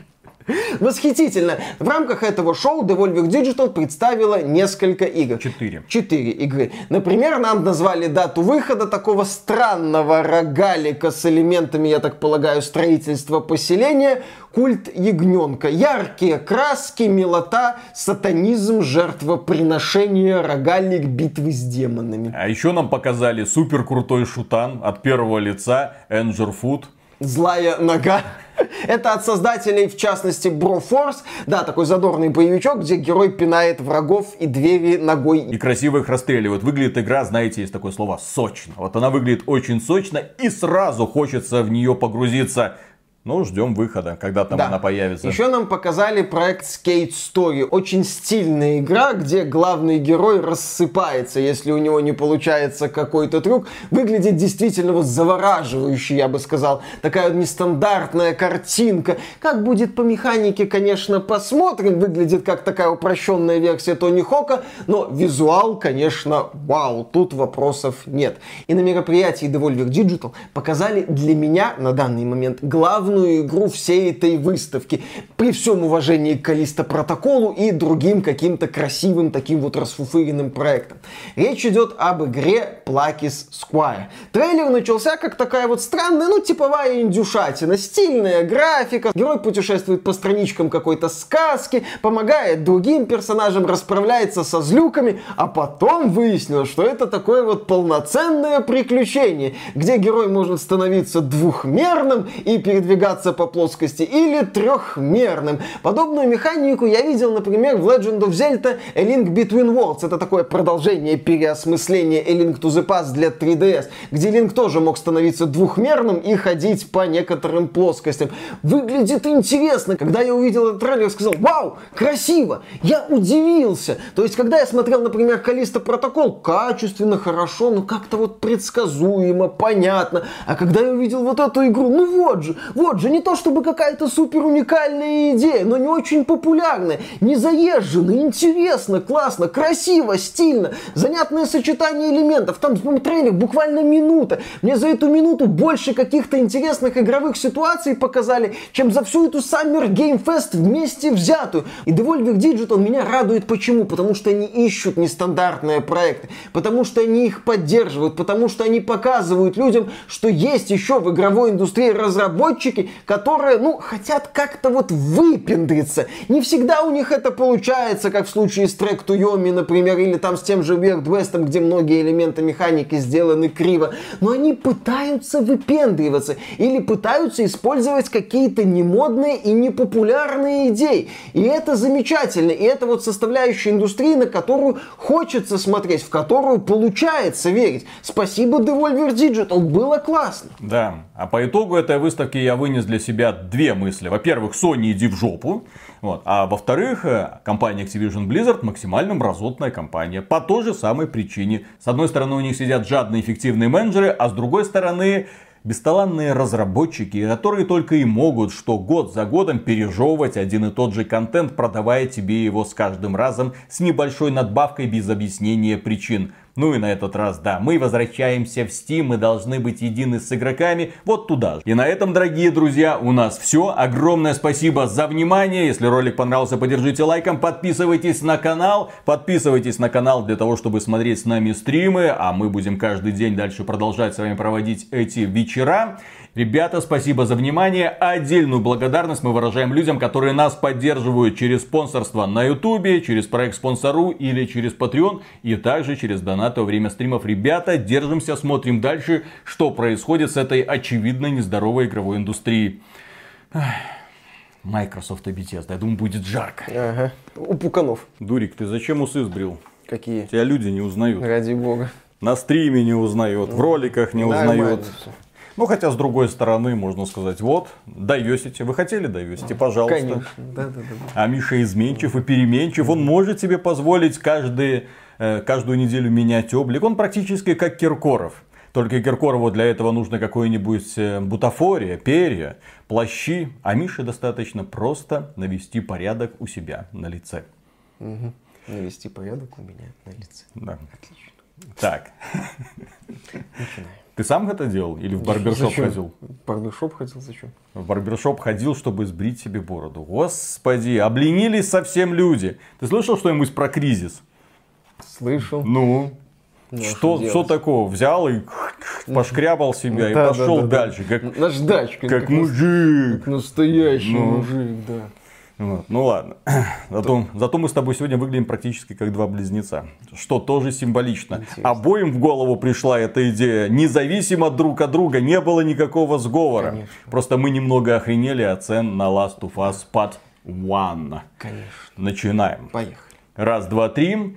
Восхитительно. 0.80 1.58
В 1.78 1.88
рамках 1.88 2.22
этого 2.22 2.54
шоу 2.54 2.84
Devolver 2.84 3.28
Digital 3.28 3.70
представила 3.70 4.42
несколько 4.42 5.04
игр. 5.04 5.38
Четыре. 5.38 5.82
Четыре 5.88 6.30
игры. 6.30 6.72
Например, 6.88 7.38
нам 7.38 7.64
назвали 7.64 8.06
дату 8.06 8.42
выхода 8.42 8.86
такого 8.86 9.24
странного 9.24 10.22
рогалика 10.22 11.10
с 11.10 11.26
элементами, 11.26 11.88
я 11.88 11.98
так 11.98 12.18
полагаю, 12.18 12.62
строительства 12.62 13.40
поселения. 13.40 14.22
Культ 14.54 14.88
ягненка. 14.96 15.68
Яркие 15.68 16.38
краски, 16.38 17.02
милота, 17.02 17.76
сатанизм, 17.94 18.82
жертвоприношение, 18.82 20.40
рогалик, 20.40 21.04
битвы 21.04 21.52
с 21.52 21.60
демонами. 21.60 22.34
А 22.34 22.48
еще 22.48 22.72
нам 22.72 22.88
показали 22.88 23.44
супер 23.44 23.84
крутой 23.84 24.24
шутан 24.24 24.80
от 24.82 25.02
первого 25.02 25.38
лица 25.38 25.96
Энджер 26.08 26.52
Фуд. 26.52 26.88
Злая 27.20 27.78
нога. 27.78 28.22
Это 28.86 29.12
от 29.12 29.24
создателей, 29.24 29.88
в 29.88 29.96
частности, 29.96 30.48
Broforce. 30.48 31.18
Да, 31.46 31.64
такой 31.64 31.84
задорный 31.86 32.28
боевичок, 32.28 32.80
где 32.80 32.96
герой 32.96 33.32
пинает 33.32 33.80
врагов 33.80 34.34
и 34.38 34.46
двери 34.46 34.96
ногой. 34.96 35.40
И 35.40 35.58
красиво 35.58 35.98
их 35.98 36.08
расстреливают. 36.08 36.62
Выглядит 36.62 36.98
игра, 36.98 37.24
знаете, 37.24 37.62
есть 37.62 37.72
такое 37.72 37.92
слово, 37.92 38.18
сочно. 38.22 38.74
Вот 38.76 38.94
она 38.96 39.10
выглядит 39.10 39.44
очень 39.46 39.80
сочно 39.80 40.18
и 40.38 40.48
сразу 40.48 41.06
хочется 41.06 41.62
в 41.62 41.70
нее 41.70 41.94
погрузиться. 41.94 42.76
Ну, 43.24 43.44
ждем 43.44 43.74
выхода, 43.74 44.16
когда 44.18 44.46
там 44.46 44.56
да. 44.56 44.68
она 44.68 44.78
появится. 44.78 45.28
Еще 45.28 45.48
нам 45.48 45.66
показали 45.66 46.22
проект 46.22 46.64
Skate 46.64 47.10
Story. 47.10 47.62
Очень 47.62 48.02
стильная 48.02 48.78
игра, 48.78 49.12
где 49.12 49.44
главный 49.44 49.98
герой 49.98 50.40
рассыпается, 50.40 51.38
если 51.38 51.72
у 51.72 51.76
него 51.76 52.00
не 52.00 52.12
получается 52.12 52.88
какой-то 52.88 53.42
трюк. 53.42 53.66
Выглядит 53.90 54.36
действительно 54.36 54.94
вот 54.94 55.04
завораживающе, 55.04 56.16
я 56.16 56.28
бы 56.28 56.38
сказал. 56.38 56.80
Такая 57.02 57.30
нестандартная 57.30 58.32
картинка. 58.32 59.18
Как 59.40 59.62
будет 59.62 59.94
по 59.94 60.00
механике, 60.00 60.64
конечно, 60.64 61.20
посмотрим. 61.20 61.98
Выглядит 62.00 62.46
как 62.46 62.62
такая 62.62 62.88
упрощенная 62.88 63.58
версия 63.58 63.94
Тони 63.94 64.22
Хока, 64.22 64.62
но 64.86 65.06
визуал, 65.10 65.78
конечно, 65.78 66.46
вау, 66.54 67.04
тут 67.04 67.34
вопросов 67.34 68.06
нет. 68.06 68.38
И 68.68 68.74
на 68.74 68.80
мероприятии 68.80 69.48
Devolver 69.48 69.88
Digital 69.88 70.32
показали 70.54 71.02
для 71.02 71.34
меня 71.34 71.74
на 71.76 71.92
данный 71.92 72.24
момент 72.24 72.60
главную 72.62 73.07
главную 73.09 73.40
игру 73.40 73.68
всей 73.68 74.11
этой 74.11 74.36
выставки. 74.36 75.02
При 75.36 75.52
всем 75.52 75.82
уважении 75.84 76.34
к 76.34 76.44
Калиста 76.44 76.84
Протоколу 76.84 77.52
и 77.52 77.70
другим 77.70 78.22
каким-то 78.22 78.68
красивым 78.68 79.30
таким 79.30 79.61
вот 79.61 79.76
расфуфыренным 79.76 80.50
проектам. 80.50 80.98
Речь 81.36 81.64
идет 81.64 81.94
об 81.98 82.24
игре 82.24 82.80
Plakis 82.84 83.48
Squire. 83.50 84.09
Трейлер 84.32 84.68
начался 84.70 85.16
как 85.16 85.36
такая 85.36 85.68
вот 85.68 85.80
странная, 85.80 86.28
ну, 86.28 86.40
типовая 86.40 87.00
индюшатина. 87.00 87.78
Стильная 87.78 88.44
графика. 88.44 89.12
Герой 89.14 89.38
путешествует 89.38 90.04
по 90.04 90.12
страничкам 90.12 90.68
какой-то 90.68 91.09
сказки, 91.09 91.84
помогает 92.02 92.64
другим 92.64 93.06
персонажам, 93.06 93.64
расправляется 93.64 94.44
со 94.44 94.61
злюками, 94.61 95.20
а 95.36 95.46
потом 95.46 96.11
выяснилось, 96.11 96.68
что 96.68 96.82
это 96.82 97.06
такое 97.06 97.42
вот 97.42 97.66
полноценное 97.66 98.61
приключение, 98.61 99.54
где 99.74 99.96
герой 99.96 100.28
может 100.28 100.61
становиться 100.61 101.20
двухмерным 101.20 102.28
и 102.44 102.59
передвигаться 102.59 102.97
передвигаться 102.99 103.32
по 103.32 103.46
плоскости, 103.46 104.03
или 104.03 104.44
трехмерным. 104.44 105.61
Подобную 105.82 106.28
механику 106.28 106.86
я 106.86 107.03
видел, 107.03 107.32
например, 107.32 107.76
в 107.76 107.88
Legend 107.88 108.20
of 108.20 108.30
Zelda 108.30 108.78
A 108.94 109.03
Link 109.03 109.28
Between 109.28 109.74
Worlds. 109.74 110.07
Это 110.07 110.18
такое 110.18 110.44
продолжение 110.44 111.16
переосмысления 111.16 112.20
A 112.20 112.32
Link 112.32 112.61
to 112.61 112.68
the 112.68 112.84
Past 112.84 113.12
для 113.12 113.28
3DS, 113.28 113.86
где 114.11 114.30
Линк 114.30 114.53
тоже 114.53 114.80
мог 114.80 114.99
становиться 114.99 115.46
двухмерным 115.46 116.16
и 116.16 116.34
ходить 116.34 116.90
по 116.90 117.07
некоторым 117.07 117.68
плоскостям. 117.68 118.30
Выглядит 118.62 119.26
интересно. 119.26 119.96
Когда 119.96 120.20
я 120.20 120.34
увидел 120.34 120.68
этот 120.68 120.80
трейлер, 120.80 121.11
сказал, 121.11 121.34
вау, 121.38 121.78
красиво. 121.94 122.62
Я 122.82 123.07
удивился. 123.09 123.99
То 124.14 124.22
есть, 124.22 124.36
когда 124.36 124.59
я 124.59 124.66
смотрел, 124.66 125.03
например, 125.03 125.38
Калиста 125.38 125.80
Протокол, 125.80 126.32
качественно, 126.32 127.18
хорошо, 127.18 127.70
но 127.70 127.82
как-то 127.82 128.16
вот 128.16 128.40
предсказуемо, 128.40 129.49
понятно. 129.49 130.24
А 130.46 130.55
когда 130.55 130.80
я 130.80 130.92
увидел 130.92 131.22
вот 131.22 131.40
эту 131.40 131.66
игру, 131.66 131.88
ну 131.88 132.24
вот 132.24 132.42
же, 132.42 132.57
вот 132.74 132.88
же, 132.97 133.11
не 133.11 133.20
то 133.20 133.36
чтобы 133.36 133.62
какая-то 133.62 134.09
супер 134.09 134.45
уникальная 134.45 135.36
идея, 135.36 135.64
но 135.64 135.76
не 135.76 135.89
очень 135.89 136.24
популярная, 136.24 137.01
не 137.20 137.36
заезженная, 137.36 138.16
интересно, 138.16 139.01
классно, 139.01 139.49
красиво, 139.49 140.16
стильно, 140.16 140.72
занятное 140.95 141.47
сочетание 141.47 142.11
элементов. 142.11 142.59
Там, 142.59 142.76
по 142.76 142.99
трейлер 142.99 143.32
буквально 143.32 143.82
минута. 143.82 144.41
Мне 144.62 144.76
за 144.76 144.89
эту 144.89 145.09
минуту 145.09 145.47
больше 145.47 145.95
каких-то 145.95 146.39
интересных 146.39 146.97
игровых 146.97 147.36
ситуаций 147.36 147.95
показали, 147.95 148.57
чем 148.72 148.91
за 148.91 149.05
всю 149.05 149.26
эту 149.26 149.39
Summer 149.39 149.89
Game 149.89 150.22
Fest 150.22 150.51
вместе 150.53 151.12
взятую. 151.12 151.64
И 151.84 151.93
Devolver 151.93 152.36
Digital 152.36 152.78
меня 152.78 153.05
радует 153.05 153.47
почему? 153.47 153.84
Потому 153.84 154.14
что 154.14 154.30
они 154.30 154.47
ищут 154.47 154.97
нестандартные 154.97 155.80
проекты, 155.80 156.28
потому 156.53 156.84
что 156.84 157.01
они 157.01 157.26
их 157.26 157.45
поддерживают, 157.45 158.16
потому 158.16 158.49
что 158.49 158.64
они 158.64 158.80
показывают 158.80 159.57
людям, 159.57 159.91
что 160.07 160.28
есть 160.28 160.70
еще 160.70 161.01
в 161.01 161.11
игровой 161.12 161.51
индустрии 161.51 161.91
разработчики, 161.91 162.78
которые, 163.05 163.59
ну, 163.59 163.79
хотят 163.79 164.29
как-то 164.33 164.70
вот 164.70 164.91
выпендриться. 164.91 166.07
Не 166.29 166.41
всегда 166.41 166.83
у 166.83 166.91
них 166.91 167.12
это 167.12 167.31
получается, 167.31 168.11
как 168.11 168.26
в 168.26 168.31
случае 168.31 168.68
с 168.68 168.76
to 168.76 168.97
Yomi, 169.09 169.53
например, 169.53 169.99
или 169.99 170.16
там 170.16 170.37
с 170.37 170.43
тем 170.43 170.62
же 170.62 170.76
Weird 170.76 171.05
West, 171.05 171.39
где 171.45 171.61
многие 171.61 172.03
элементы 172.03 172.43
механики 172.43 172.97
сделаны 172.97 173.49
криво. 173.49 173.95
Но 174.20 174.33
они 174.33 174.55
пытаются 174.55 175.41
выпендриваться 175.41 176.37
или 176.59 176.81
пытаются 176.81 177.45
использовать 177.45 178.09
какие-то 178.09 178.64
немодные 178.64 179.37
и 179.37 179.53
непопулярные 179.53 180.70
идеи. 180.70 181.09
И 181.33 181.43
это 181.43 181.76
замечательно. 181.76 182.51
И 182.51 182.62
это 182.62 182.87
вот 182.87 183.05
составляющая 183.05 183.70
индустрии, 183.70 184.14
на 184.14 184.26
которую 184.26 184.79
хочется 184.97 185.59
смотреть, 185.59 186.03
в 186.03 186.09
которую 186.09 186.61
получается 186.61 187.51
верить. 187.51 187.87
Спасибо 188.03 188.59
Devolver 188.59 189.14
Digital, 189.14 189.59
было 189.59 189.99
классно. 189.99 190.51
Да, 190.61 191.05
а 191.14 191.26
по 191.26 191.45
итогу 191.45 191.76
этой 191.76 191.99
выставки 191.99 192.39
я 192.39 192.57
вынес 192.68 192.84
для 192.84 192.98
себя 192.98 193.32
две 193.32 193.74
мысли. 193.74 194.08
Во-первых, 194.08 194.52
Sony 194.52 194.92
иди 194.92 195.08
в 195.08 195.16
жопу. 195.16 195.66
Вот. 196.02 196.22
А 196.24 196.46
во-вторых, 196.46 197.04
э, 197.04 197.40
компания 197.44 197.84
Activision 197.84 198.26
Blizzard 198.26 198.64
максимально 198.64 199.14
мразотная 199.14 199.70
компания. 199.70 200.22
По 200.22 200.40
той 200.40 200.64
же 200.64 200.74
самой 200.74 201.06
причине. 201.06 201.64
С 201.80 201.88
одной 201.88 202.08
стороны, 202.08 202.36
у 202.36 202.40
них 202.40 202.56
сидят 202.56 202.86
жадные 202.86 203.22
эффективные 203.22 203.68
менеджеры, 203.68 204.08
а 204.08 204.28
с 204.28 204.32
другой 204.32 204.64
стороны, 204.64 205.28
бесталанные 205.64 206.34
разработчики, 206.34 207.26
которые 207.26 207.64
только 207.64 207.96
и 207.96 208.04
могут, 208.04 208.52
что 208.52 208.78
год 208.78 209.14
за 209.14 209.24
годом 209.24 209.58
пережевывать 209.58 210.36
один 210.36 210.66
и 210.66 210.70
тот 210.70 210.94
же 210.94 211.04
контент, 211.04 211.56
продавая 211.56 212.06
тебе 212.06 212.44
его 212.44 212.64
с 212.64 212.74
каждым 212.74 213.16
разом 213.16 213.54
с 213.68 213.80
небольшой 213.80 214.30
надбавкой 214.30 214.86
без 214.86 215.08
объяснения 215.08 215.78
причин. 215.78 216.32
Ну 216.59 216.74
и 216.74 216.78
на 216.78 216.90
этот 216.90 217.14
раз, 217.14 217.38
да, 217.38 217.61
мы 217.61 217.78
возвращаемся 217.78 218.64
в 218.64 218.70
Steam, 218.70 219.04
мы 219.04 219.16
должны 219.16 219.61
быть 219.61 219.80
едины 219.80 220.18
с 220.18 220.32
игроками, 220.32 220.92
вот 221.04 221.28
туда 221.28 221.54
же. 221.54 221.62
И 221.64 221.72
на 221.72 221.86
этом, 221.86 222.12
дорогие 222.12 222.50
друзья, 222.50 222.98
у 222.98 223.12
нас 223.12 223.38
все. 223.38 223.72
Огромное 223.76 224.34
спасибо 224.34 224.88
за 224.88 225.06
внимание. 225.06 225.68
Если 225.68 225.86
ролик 225.86 226.16
понравился, 226.16 226.56
поддержите 226.56 227.04
лайком, 227.04 227.38
подписывайтесь 227.38 228.22
на 228.22 228.38
канал. 228.38 228.90
Подписывайтесь 229.04 229.78
на 229.78 229.88
канал 229.88 230.24
для 230.24 230.34
того, 230.34 230.56
чтобы 230.56 230.80
смотреть 230.80 231.20
с 231.20 231.26
нами 231.26 231.52
стримы, 231.52 232.09
а 232.09 232.32
мы 232.32 232.50
будем 232.50 232.76
каждый 232.76 233.12
день 233.12 233.36
дальше 233.36 233.62
продолжать 233.62 234.16
с 234.16 234.18
вами 234.18 234.34
проводить 234.34 234.88
эти 234.90 235.20
вечера. 235.20 236.00
Ребята, 236.39 236.80
спасибо 236.80 237.26
за 237.26 237.34
внимание. 237.34 237.89
Отдельную 237.89 238.61
благодарность 238.61 239.24
мы 239.24 239.32
выражаем 239.32 239.74
людям, 239.74 239.99
которые 239.99 240.32
нас 240.32 240.55
поддерживают 240.55 241.36
через 241.36 241.62
спонсорство 241.62 242.26
на 242.26 242.45
ютубе, 242.45 243.01
через 243.01 243.26
проект 243.26 243.57
спонсору 243.57 244.11
или 244.11 244.45
через 244.45 244.72
Patreon 244.72 245.22
и 245.43 245.57
также 245.57 245.97
через 245.97 246.20
донаты 246.20 246.61
во 246.61 246.66
время 246.66 246.91
стримов. 246.91 247.26
Ребята, 247.26 247.76
держимся, 247.76 248.36
смотрим 248.36 248.80
дальше, 248.80 249.24
что 249.43 249.72
происходит 249.72 250.30
с 250.30 250.36
этой 250.36 250.61
очевидно 250.61 251.26
нездоровой 251.26 251.86
игровой 251.86 252.18
индустрией. 252.18 252.82
Microsoft 254.62 255.26
и 255.26 255.32
Bethesda. 255.32 255.72
Я 255.72 255.76
думаю, 255.78 255.97
будет 255.97 256.24
жарко. 256.24 256.66
Ага. 256.68 257.12
У 257.34 257.57
пуканов. 257.57 258.07
Дурик, 258.20 258.55
ты 258.55 258.66
зачем 258.66 259.03
усы 259.03 259.24
сбрил? 259.24 259.59
Какие? 259.89 260.26
Тебя 260.26 260.45
люди 260.45 260.68
не 260.68 260.82
узнают. 260.82 261.20
Ради 261.20 261.55
бога. 261.55 261.91
На 262.20 262.36
стриме 262.36 262.84
не 262.84 262.95
узнают, 262.95 263.53
в 263.53 263.61
роликах 263.61 264.14
не 264.14 264.24
узнают. 264.24 264.84
всё. 264.84 265.11
Ну, 265.59 265.66
хотя, 265.66 265.90
с 265.90 265.96
другой 265.96 266.28
стороны, 266.28 266.76
можно 266.76 267.04
сказать, 267.04 267.40
вот, 267.40 267.68
довесите. 267.84 268.62
Вы 268.62 268.74
хотели 268.74 269.09
довесите, 269.09 269.56
пожалуйста. 269.56 269.98
Конечно, 269.98 270.24
да, 270.36 270.68
да, 270.68 270.80
да. 270.80 270.82
А 271.14 271.26
Миша 271.26 271.61
изменчив 271.62 272.14
и 272.14 272.22
переменчив. 272.22 272.88
Он 272.88 273.04
может 273.04 273.40
себе 273.40 273.59
позволить 273.59 274.18
каждый, 274.18 274.86
э, 275.18 275.40
каждую 275.40 275.76
неделю 275.76 276.12
менять 276.12 276.54
облик. 276.54 276.84
Он 276.84 276.94
практически 276.94 277.54
как 277.54 277.76
Киркоров. 277.76 278.44
Только 278.72 279.02
Киркорову 279.02 279.50
для 279.50 279.64
этого 279.64 279.90
нужно 279.90 280.20
какое-нибудь 280.20 280.92
э, 280.96 281.18
бутафория, 281.18 281.96
перья, 281.96 282.59
плащи. 282.86 283.48
А 283.64 283.74
Мише 283.74 284.04
достаточно 284.04 284.62
просто 284.62 285.32
навести 285.34 285.80
порядок 285.80 286.34
у 286.38 286.46
себя 286.46 286.86
на 286.92 287.09
лице. 287.09 287.42
Угу. 287.98 288.32
Навести 288.68 289.09
порядок 289.09 289.59
у 289.59 289.62
меня 289.62 289.92
на 290.04 290.11
лице. 290.11 290.44
Да. 290.54 290.78
Отлично. 290.92 291.32
Так. 291.80 292.12
Начинаем. 293.32 294.07
Ты 294.18 294.24
сам 294.24 294.50
это 294.50 294.66
делал 294.66 294.96
или 294.96 295.14
в 295.14 295.22
барбершоп 295.22 295.68
Зачем? 295.70 295.84
ходил? 295.84 296.12
В 296.20 296.44
барбершоп 296.44 296.92
ходил, 296.92 297.20
зачем? 297.20 297.52
В 297.72 297.86
барбершоп 297.86 298.40
ходил, 298.40 298.74
чтобы 298.74 299.06
сбрить 299.06 299.38
себе 299.38 299.60
бороду. 299.60 300.00
Господи, 300.02 300.96
обленились 300.96 301.68
совсем 301.70 302.12
люди. 302.12 302.58
Ты 302.80 302.88
слышал 302.88 303.16
что-нибудь 303.16 303.54
про 303.54 303.68
кризис? 303.68 304.20
Слышал. 305.06 305.62
Ну, 305.64 306.18
Ну, 306.72 306.80
а 306.80 306.82
что, 306.82 307.16
делать? 307.18 307.30
что 307.30 307.44
такое? 307.44 307.84
Взял 307.86 308.28
и 308.28 308.40
пошкрябал 309.06 309.72
себя 309.72 310.10
и 310.10 310.14
Да, 310.14 310.22
да, 310.24 310.28
пошел 310.30 310.56
да, 310.56 310.62
да. 310.62 310.68
дальше, 310.86 311.04
как, 311.04 311.36
Наждачка. 311.38 312.08
как 312.08 312.22
нас- 312.28 312.30
мужик. 312.30 313.18
Как 313.18 313.26
настоящий 313.28 314.14
Ну. 314.14 314.24
мужик, 314.38 314.70
да. 314.88 315.08
Вот, 315.59 315.86
Ну 315.88 316.04
ладно. 316.04 316.36
Зато, 316.90 317.26
зато 317.34 317.59
мы 317.59 317.68
с 317.68 317.72
тобой 317.72 317.94
сегодня 317.94 318.16
выглядим 318.16 318.44
практически 318.44 318.94
как 318.94 319.12
два 319.12 319.26
близнеца. 319.26 319.86
Что 320.14 320.38
тоже 320.38 320.70
символично. 320.72 321.36
Интересно. 321.36 321.70
Обоим 321.70 322.12
в 322.12 322.18
голову 322.18 322.56
пришла 322.56 322.98
эта 322.98 323.28
идея. 323.30 323.68
Независимо 323.68 324.50
друг 324.50 324.80
от 324.80 324.92
друга. 324.92 325.20
Не 325.20 325.40
было 325.40 325.62
никакого 325.62 326.18
сговора. 326.18 326.70
Конечно. 326.70 326.92
Просто 327.11 327.38
мы 327.38 327.50
немного 327.50 327.96
охренели 327.96 328.42
от 328.42 328.64
цен 328.64 328.96
на 328.96 329.04
Last 329.09 329.40
of 329.40 329.54
Us 329.56 329.84
Part 329.92 330.14
1. 330.44 331.20
Конечно. 331.38 331.64
Начинаем. 331.96 332.68
Поехали. 332.68 332.96
Раз, 333.34 333.66
два, 333.66 333.88
три. 333.88 334.36